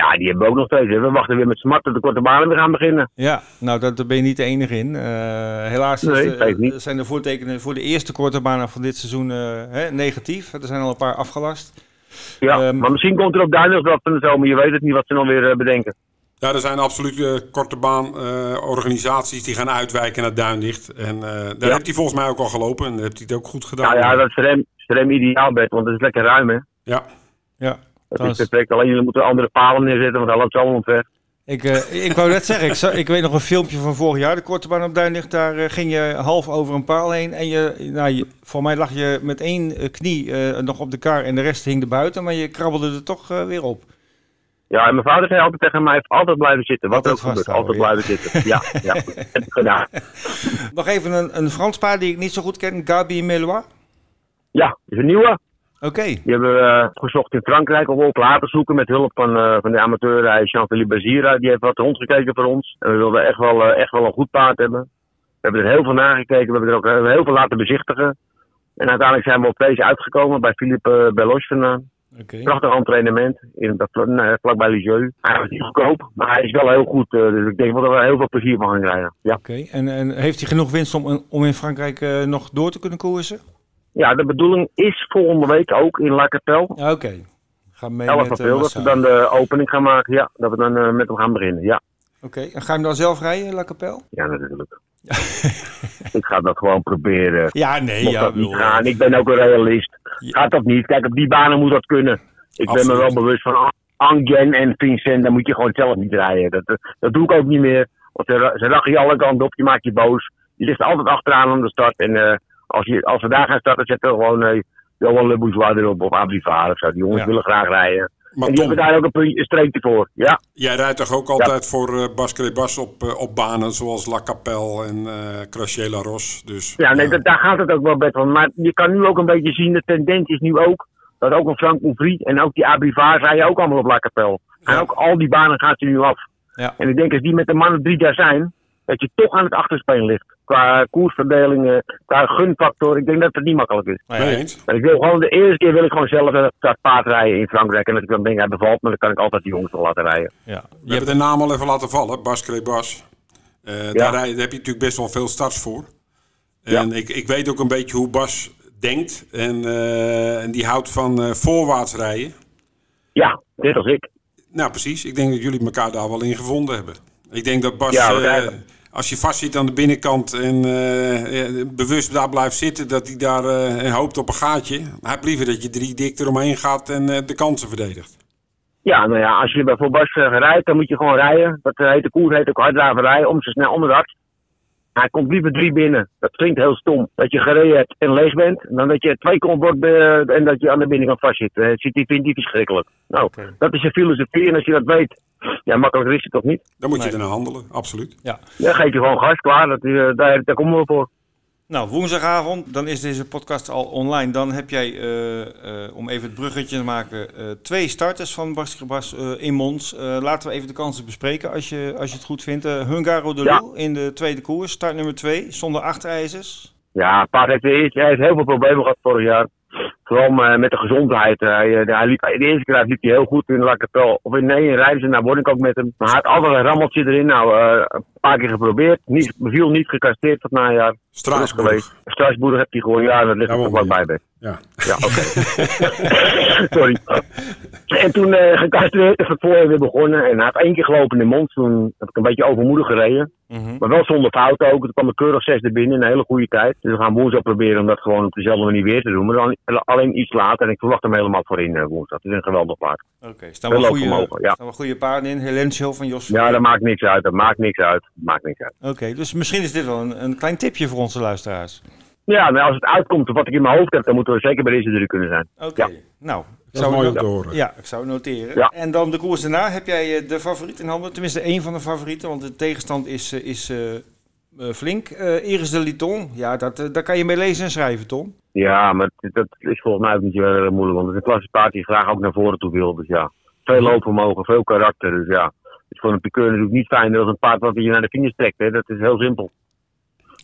[0.00, 0.88] Ja, die hebben we ook nog steeds.
[0.90, 1.00] hè.
[1.00, 3.10] We wachten weer met smart tot de korte banen weer gaan beginnen.
[3.14, 4.94] Ja, nou dat, daar ben je niet de enige in.
[4.96, 5.02] Eh,
[5.66, 6.74] helaas is Nee, de- niet.
[6.82, 9.36] zijn de voortekenen voor de eerste korte banen van dit seizoen eh,
[9.68, 10.52] hè, negatief.
[10.52, 11.84] Er zijn al een paar afgelast.
[12.40, 14.48] Ja, Ehm, maar misschien komt er ook duidelijk wat van de zomer.
[14.48, 15.94] Je weet het niet wat ze dan weer eh, bedenken.
[16.38, 20.92] ja er zijn absoluut eh, korte baan eh, organisaties die gaan uitwijken naar Duindicht.
[20.92, 21.72] En eh, daar Ja.
[21.72, 23.86] heeft hij volgens mij ook al gelopen en daar heeft hij het ook goed gedaan.
[23.94, 26.22] Nou ja, dat is voor hem, is voor hem ideaal, Bert, want het is lekker
[26.22, 26.58] ruim, hè.
[26.82, 27.02] Ja.
[27.58, 27.76] Ja,
[28.16, 28.70] Dat is perfect.
[28.72, 31.02] Alleen jullie moeten andere palen neerzetten, want hij loopt allemaal weg.
[31.44, 34.34] ik, eh, ik wou net zeggen, ik, ik weet nog een filmpje van vorig jaar,
[34.34, 35.30] de korte baan op Duinlicht.
[35.30, 37.32] Daar eh, ging je half over een paal heen.
[37.32, 40.98] En je, nou, je, voor mij lag je met één eh, knie nog op de
[40.98, 42.24] kar en de rest hing er buiten.
[42.24, 43.82] Maar je krabbelde er toch weer op.
[44.68, 46.88] Ja, en mijn vader zei altijd tegen mij, altijd blijven zitten.
[46.88, 48.48] Wat er ook Altijd gebeurt, altijd blijven zitten.
[48.48, 48.94] Ja, ja.
[49.32, 49.86] Heb ik gedaan.
[50.74, 53.64] Nog even een, een Frans paard die ik niet zo goed ken, Gabi Melois.
[54.50, 55.38] Ja, dat is een nieuwe.
[55.80, 59.36] Oké, Die hebben we eh, gezocht in Frankrijk of op laten zoeken met hulp van,
[59.36, 61.38] eh, van de amateur Jean-Philippe Bazira.
[61.38, 62.76] Die heeft wat rondgekeken voor ons.
[62.78, 64.80] En we wilden echt wel, eh, echt wel een goed paard hebben.
[64.80, 66.46] We hebben er heel veel nagekeken.
[66.46, 68.16] We hebben er ook heel veel laten bezichtigen.
[68.76, 71.90] En uiteindelijk zijn we op deze uitgekomen bij Philippe Beloche vandaan.
[72.20, 72.42] Oké.
[72.42, 73.88] Prachtig entraînement in, dat,
[74.40, 75.12] vlakbij Lisieux.
[75.20, 77.10] Hij was niet goedkoop, maar hij is wel heel goed.
[77.10, 79.14] Dus ik denk dat we er heel veel plezier van gaan krijgen.
[79.22, 79.34] Ja.
[79.34, 82.78] Oké, en, en heeft hij genoeg winst om, om in Frankrijk uh, nog door te
[82.78, 83.38] kunnen koersen?
[83.96, 86.62] Ja, de bedoeling is volgende week ook in La Capelle.
[86.62, 86.90] Oké.
[86.90, 87.24] Okay.
[87.72, 90.14] Ga mee 11 met, april, dat we dan de opening gaan maken.
[90.14, 91.62] Ja, dat we dan met hem gaan beginnen.
[91.62, 91.80] Ja.
[92.22, 94.02] Oké, en ga je hem dan zelf rijden in La Capelle?
[94.10, 94.80] Ja, natuurlijk.
[96.18, 97.48] ik ga dat gewoon proberen.
[97.52, 98.20] Ja, nee, Mocht ja.
[98.20, 98.84] dat niet gaan.
[98.84, 99.98] Ik ben ook een realist.
[100.16, 100.86] Gaat dat niet?
[100.86, 102.20] Kijk, op die banen moet dat kunnen.
[102.54, 106.12] Ik ben me wel bewust van Angen en Vincent, dan moet je gewoon zelf niet
[106.12, 106.62] rijden.
[106.64, 107.86] Dat, dat doe ik ook niet meer.
[108.12, 110.30] Want ze, ze rachen je alle kanten op, je maakt je boos.
[110.54, 111.98] Je ligt altijd achteraan aan de start.
[111.98, 112.36] En uh,
[112.66, 114.62] als, je, als we daar gaan starten, zetten we gewoon uh,
[114.98, 116.90] Johan Le Bourgeois erop of Abrivard of zo.
[116.90, 117.26] Die jongens Ja.
[117.26, 118.10] willen graag rijden.
[118.32, 120.08] Maar en die Tom, hebben daar ook een, puntje, een streepje voor.
[120.12, 124.06] Ja, jij rijdt toch ook altijd voor eh Bas Bas op, eh, op banen zoals
[124.06, 126.42] La Capelle en eh Crachier La Ros.
[126.44, 128.32] Dus, ja, nee, dat, daar gaat het ook wel best van.
[128.32, 130.88] Maar je kan nu ook een beetje zien, de tendens is nu ook...
[131.18, 134.38] dat ook een Frank Ouvry en ook die Abrivard rijden ook allemaal op La Capelle.
[134.64, 136.18] En ook al die banen gaat hij nu af.
[136.54, 136.74] Ja.
[136.78, 138.52] En ik denk als die met de mannen drie daar zijn,
[138.86, 140.24] dat je toch aan het achterspeen ligt.
[140.44, 142.96] Qua koersverdeling, eh, qua gunfactor.
[142.98, 144.00] Ik denk dat het niet makkelijk is.
[144.18, 144.64] Eens?
[144.64, 147.38] Maar ik wil gewoon, de eerste keer wil ik gewoon zelf eh, dat paard rijden
[147.40, 147.86] in Frankrijk.
[147.86, 149.82] En als ik dan denk, hij bevalt me, dan kan ik altijd die jongens wel
[149.82, 150.32] laten rijden.
[150.44, 150.52] ja.
[150.52, 153.04] Je We hebt- hebben de naam al even laten vallen, Bas Bas.
[153.64, 155.84] Eh daar, heb je natuurlijk best wel veel starts voor.
[156.64, 159.26] En ik, ik weet ook een beetje hoe Bas denkt.
[159.32, 162.32] En, eh, en die houdt van eh, voorwaarts rijden.
[163.12, 164.08] Ja, net als ik.
[164.52, 165.04] Nou, precies.
[165.04, 166.94] Ik denk dat jullie elkaar daar wel in gevonden hebben.
[167.30, 168.46] Ik denk dat Bas, Ja, eh,
[168.96, 173.06] als je vast zit aan de binnenkant en eh, eh, bewust daar blijft zitten, dat
[173.08, 174.78] hij daar eh, hoopt op een gaatje.
[175.02, 178.12] Hij liever dat je drie dik eromheen gaat en de kansen verdedigt.
[178.82, 181.58] Ja, nou ja, als je bij uh, rijdt, dan moet je gewoon rijden.
[181.62, 184.06] Dat uh, heet de koers, heet ook harddraverij, om zo snel onder.
[185.00, 186.08] Hij komt liever drie binnen.
[186.18, 187.08] Dat klinkt heel stom.
[187.14, 190.44] Dat je gereden hebt en leeg bent, dan dat je twee komt wordt uh, en
[190.44, 191.50] dat je aan de binnenkant vast zit.
[191.54, 192.88] Uh, zit die vindt die verschrikkelijk.
[193.08, 195.20] Nou, dat is je filosofie en als je dat weet,
[195.64, 196.74] ja, makkelijker is het toch niet?
[196.78, 197.06] Dan moet Nee.
[197.06, 198.16] je ernaar handelen, absoluut.
[198.22, 198.38] ja.
[198.58, 199.66] Dan geef je gewoon gas, klaar.
[199.66, 201.08] Dat, uh, daar, daar komen we voor.
[201.68, 204.32] Nou, woensdagavond, dan is deze podcast al online.
[204.32, 208.54] Dan heb jij, eh, eh, om even het bruggetje te maken, eh, twee starters van
[208.54, 209.94] Basketbas in Mons.
[209.98, 212.64] Laten we even de kansen bespreken als je, als je het goed vindt.
[212.64, 213.62] Hungaro de Ja.
[213.74, 216.74] In de tweede koers, start nummer twee, zonder achterijzers.
[216.92, 217.62] Ja, Paard heeft,
[217.94, 219.46] hij heeft heel veel problemen gehad vorig jaar.
[220.06, 221.40] Vooral uh, met de gezondheid.
[221.40, 224.18] Hij, uh, hij liep, de eerste keer liep hij heel goed in La Capelle.
[224.22, 225.94] Of in, nee, in Rijnsen, daar word ik ook met hem.
[225.98, 227.26] Maar hij had altijd een rammeltje erin.
[227.26, 229.00] Nou, uh, een paar keer geprobeerd.
[229.04, 230.90] Niet, beviel niet gecastreerd najaar.
[230.90, 231.68] Dat Straatsburg.
[231.68, 231.96] geweest.
[232.04, 234.18] Straatsburg heeft hij gewoon, ja, dat ligt er Ja, wel wel bij.
[234.46, 234.58] Ja.
[234.90, 235.22] Ja, oké.
[236.76, 236.96] Sorry.
[237.86, 240.24] En toen uh, gecastreerd, is het voorjaar weer begonnen.
[240.24, 241.50] En hij heeft één keer gelopen in de mond.
[241.50, 243.32] Toen heb ik een beetje overmoedig gereden.
[243.48, 243.76] Mhm.
[243.78, 244.84] Maar wel zonder fout ook.
[244.84, 246.76] Er kwam een keurig zesde binnen in een hele goede tijd.
[246.80, 249.26] Dus we gaan woensdag proberen om dat gewoon op dezelfde manier weer te doen.
[249.26, 250.66] Maar dan alleen iets later.
[250.66, 252.22] En ik verwacht hem helemaal voorin uh, woensdag.
[252.22, 253.02] Het is een geweldig paard.
[253.20, 254.52] Oké, staan wel Heel goede, ja.
[254.52, 255.38] staan wel goede paarden in.
[255.38, 256.28] Helencio van Jos.
[256.28, 257.22] Ja, dat maakt niks uit.
[257.22, 258.02] Dat maakt niks uit.
[258.02, 258.74] Dat maakt niks uit.
[258.80, 261.82] Oké, dus misschien is dit wel een, een klein tipje voor onze luisteraars.
[262.26, 264.64] Ja, maar als het uitkomt wat ik in mijn hoofd heb, dan moeten we zeker
[264.64, 265.48] bij deze drie kunnen zijn.
[265.68, 265.88] Oké, Ja.
[266.18, 266.40] nou.
[266.40, 267.54] Ik Dat is zou mooi om te horen.
[267.54, 268.54] Ja, ik zou het noteren.
[268.54, 268.68] Ja.
[268.68, 271.12] En dan de koers daarna heb jij eh, de favoriet in handen.
[271.12, 275.08] Tenminste, één van de favorieten, want de tegenstand is, eh, is eh, flink.
[275.08, 278.34] Eh Iris de Liton, ja, dat, eh, daar kan je mee lezen en schrijven, Tom.
[278.52, 280.96] Ja, maar dat, is volgens mij ook niet zo heel erg moeilijk.
[280.96, 282.94] Want het is een klasse paard die graag ook naar voren toe wil.
[282.94, 283.32] Dus ja,
[283.64, 285.10] veel loopvermogen, veel karakter.
[285.10, 287.90] Dus ja, het is voor een piqueur natuurlijk niet fijn als een paard wat je
[287.90, 288.58] naar de finish trekt.
[288.58, 288.70] Hè.
[288.70, 289.50] Dat is heel simpel.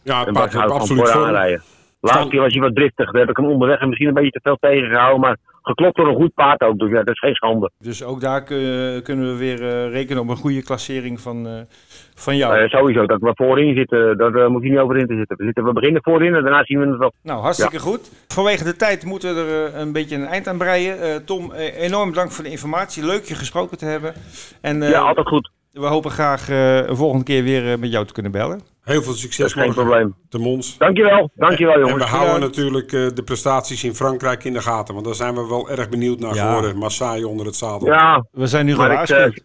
[0.02, 1.34] Ja, En houdt absoluut vooraan vorm.
[1.34, 1.62] rijden.
[2.00, 3.10] Laatste keer was hij wat driftig.
[3.10, 5.20] Daar heb ik hem onderweg en misschien een beetje te veel tegengehouden.
[5.20, 6.78] Maar geklopt door een goed paard ook.
[6.78, 7.70] Dus ja, dat is geen schande.
[7.78, 11.52] Dus ook daar kun- kunnen we weer eh, rekenen op een goede klassering van, eh,
[12.14, 12.58] van jou.
[12.58, 15.36] Eh, sowieso, dat we voorin zitten, daar eh, moet je niet over in te zitten.
[15.36, 15.64] We, zitten.
[15.64, 17.12] we beginnen voorin en daarna zien we het wel.
[17.22, 18.10] Nou, hartstikke goed.
[18.28, 21.00] Vanwege de tijd moeten we er een beetje een eind aan breien.
[21.00, 23.06] Eh, Tom, enorm bedankt voor de informatie.
[23.06, 24.12] Leuk je gesproken te hebben.
[24.60, 25.50] En eh, ja, altijd goed.
[25.72, 28.60] We hopen graag eh, een volgende keer weer eh, met jou te kunnen bellen.
[28.82, 30.14] Heel veel succes geen probleem.
[30.28, 30.78] te Mons.
[30.78, 32.10] Dankjewel, dankjewel En we jongens.
[32.10, 34.94] houden natuurlijk eh, de prestaties in Frankrijk in de gaten.
[34.94, 36.46] Want daar zijn we wel erg benieuwd naar Ja.
[36.46, 37.24] geworden.
[37.28, 37.86] Onder het zadel.
[37.88, 39.40] Ja, We zijn nu gewaarschuwd.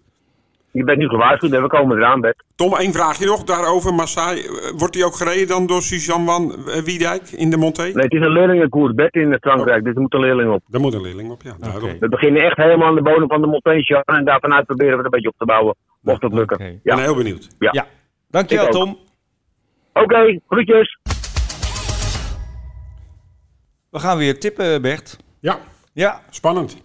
[0.71, 2.43] Je bent nu gewaarschuwd en we komen eraan, Bert.
[2.55, 3.93] Tom, één vraagje nog daarover.
[3.93, 7.81] Marseille, eh, wordt die ook gereden dan door Suzanne Van eh, Wiedijk in de Monté?
[7.81, 10.61] Nee, het is een leerlingenkoers, Bert in Frankrijk, dus er moet een leerling op.
[10.67, 11.55] Daar moet een leerling op, ja.
[11.75, 11.97] Oké.
[11.99, 14.97] We beginnen echt helemaal aan de bodem van de Montaigne en daar vanuit proberen we
[14.97, 15.75] het een beetje op te bouwen.
[16.01, 16.57] Mocht dat lukken.
[16.57, 16.65] Oké.
[16.67, 16.95] Ik Ja.
[16.95, 17.47] ben heel benieuwd.
[17.59, 17.85] Ja,
[18.29, 18.67] dankjewel.
[18.69, 18.97] Tom.
[19.93, 20.99] Oké, groetjes.
[23.89, 25.17] We gaan weer tippen, Bert.
[25.39, 25.59] Ja,
[25.97, 26.77] Ja, spannend.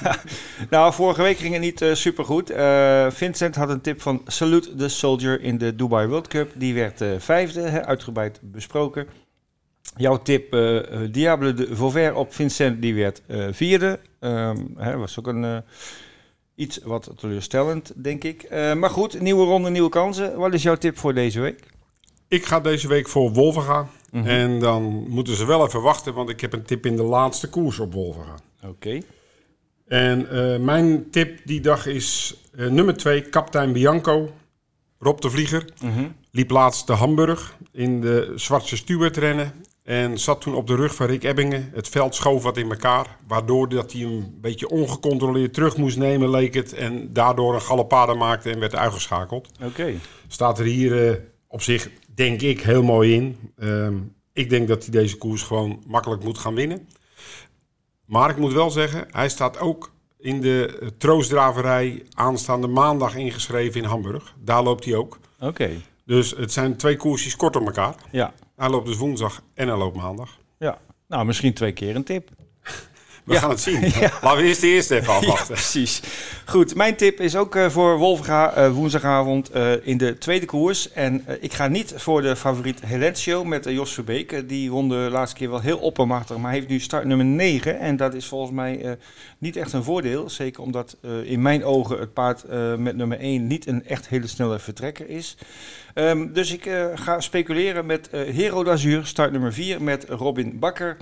[0.70, 2.50] nou, vorige week ging het niet super supergoed.
[2.50, 6.52] Eh, Vincent had een tip van Salute the Soldier in de Dubai World Cup.
[6.54, 9.06] Die werd eh, vijfde, hè, uitgebreid besproken.
[9.96, 10.80] Jouw tip, uh,
[11.10, 14.00] Diable de Vauvert op Vincent, die werd uh, vierde.
[14.20, 15.56] Um, hè, was ook een, uh,
[16.54, 18.50] iets wat teleurstellend, denk ik.
[18.50, 20.38] maar goed, nieuwe ronde, nieuwe kansen.
[20.38, 21.60] Wat is jouw tip voor deze week?
[22.28, 23.88] Ik ga deze week voor Wolvenga.
[24.12, 24.30] Mm -hmm.
[24.30, 27.48] En dan moeten ze wel even wachten, want ik heb een tip in de laatste
[27.48, 28.36] koers op Wolvenga.
[28.62, 28.68] Oké.
[28.68, 29.02] Okay.
[29.86, 30.26] En
[30.64, 34.30] mijn tip die dag is nummer 2, kapitein Bianco.
[35.02, 35.64] Rob de Vlieger.
[35.82, 36.14] Mm -hmm.
[36.30, 39.52] Liep laatst de Hamburg in de Zwarte Stuart rennen.
[39.82, 41.70] En zat toen op de rug van Rick Ebbingen.
[41.74, 43.16] Het veld schoof wat in elkaar.
[43.26, 46.72] Waardoor dat hij een beetje ongecontroleerd terug moest nemen, leek het.
[46.72, 49.48] En daardoor een galopade maakte en werd uitgeschakeld.
[49.54, 49.66] Oké.
[49.66, 49.98] Okay.
[50.28, 53.52] Staat er hier uh, op zich, denk ik, heel mooi in.
[53.58, 56.88] Um, ik denk dat hij deze koers gewoon makkelijk moet gaan winnen.
[58.04, 63.88] Maar ik moet wel zeggen, hij staat ook in de troostdraverij aanstaande maandag ingeschreven in
[63.88, 64.34] Hamburg.
[64.38, 65.18] Daar loopt hij ook.
[65.36, 65.46] Oké.
[65.46, 65.80] Okay.
[66.04, 67.94] Dus het zijn twee koersjes kort op elkaar.
[68.10, 68.34] Ja.
[68.56, 70.38] Hij loopt dus woensdag en hij loopt maandag.
[70.58, 72.30] Ja, nou misschien twee keer een tip.
[73.24, 73.38] We ja.
[73.38, 73.80] gaan het zien.
[74.00, 74.10] Ja.
[74.22, 75.54] Laten we eerst de eerste even afwachten.
[75.54, 76.02] Ja, precies.
[76.44, 80.92] Goed, mijn tip is ook uh, voor Wolfga uh, woensdagavond uh, in de tweede koers.
[80.92, 84.48] En ik ga niet voor de favoriet Helentio met Jos Verbeek.
[84.48, 87.78] die won de laatste keer wel heel oppermachtig, maar heeft nu start nummer 9.
[87.78, 88.98] En dat is volgens mij
[89.38, 90.30] niet echt een voordeel.
[90.30, 92.44] Zeker omdat in mijn ogen het paard
[92.78, 95.36] met nummer 1 niet een echt hele snelle vertrekker is.
[95.94, 100.96] Um, dus ik ga speculeren met Hero d'Azur, start nummer 4 met Robin Bakker.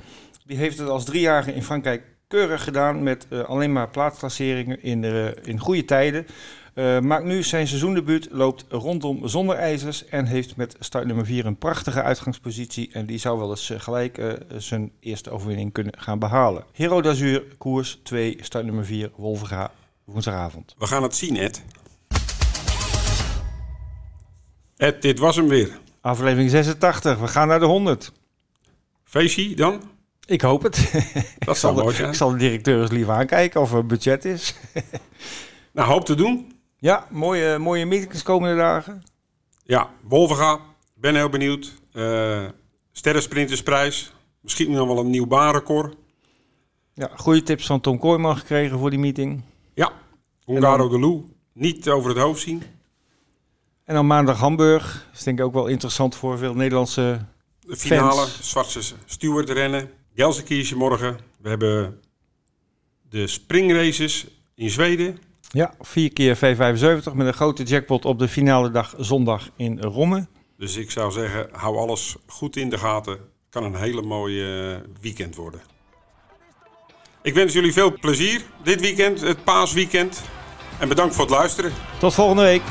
[0.50, 5.02] Die heeft het als driejarige in Frankrijk keurig gedaan met uh, alleen maar plaatsklasseringen in,
[5.02, 6.26] uh, in goede tijden.
[6.74, 11.46] Uh, maakt nu zijn seizoendebuut, loopt rondom zonder ijzers en heeft met start nummer 4
[11.46, 12.90] een prachtige uitgangspositie.
[12.92, 16.64] En die zou wel eens gelijk zijn eerste overwinning kunnen gaan behalen.
[16.72, 19.72] Hero d'Azur, koers 2, start nummer 4, Wolverga,
[20.04, 20.74] woensdagavond.
[20.78, 21.62] We gaan het zien, Ed.
[24.76, 25.78] Ed, dit was hem weer.
[26.00, 28.12] Aflevering 86, we gaan naar de 100.
[29.04, 29.98] Feestje dan?
[30.30, 30.92] Ik hoop het.
[31.38, 32.08] Dat mooi zijn.
[32.08, 34.54] Ik zal de directeur eens lief aankijken of er budget is.
[35.72, 36.52] nou, hoop te doen.
[36.76, 39.02] Ja, mooie, mooie meetings komende dagen.
[39.64, 40.60] Ja, Wolvenga.
[40.94, 41.72] Ben heel benieuwd.
[41.92, 42.44] Uh,
[42.92, 44.12] Sterrensprintersprijs.
[44.40, 45.96] Misschien nog wel een nieuw baanrecord.
[46.94, 49.42] Ja, goede tips van Tom Kooijman gekregen voor die meeting.
[49.74, 49.92] Ja,
[50.44, 51.24] Hungaro de Lou.
[51.52, 52.62] Niet over het hoofd zien.
[53.84, 55.06] En dan maandag Hamburg.
[55.10, 57.26] Dat is denk ik ook wel interessant voor veel Nederlandse
[57.60, 59.98] De finale, Zwarte Stewart rennen.
[60.20, 61.18] Gelsenkirchen morgen.
[61.38, 62.00] We hebben
[63.10, 65.18] de springraces in Zweden.
[65.48, 70.26] Ja, vier keer V75 met een grote jackpot op de finale dag zondag in Romme.
[70.56, 73.18] Dus ik zou zeggen, hou alles goed in de gaten.
[73.50, 75.60] Kan een hele mooie weekend worden.
[77.22, 80.22] Ik wens jullie veel plezier dit weekend, het paasweekend.
[80.80, 81.72] En bedankt voor het luisteren.
[81.98, 82.62] Tot volgende week.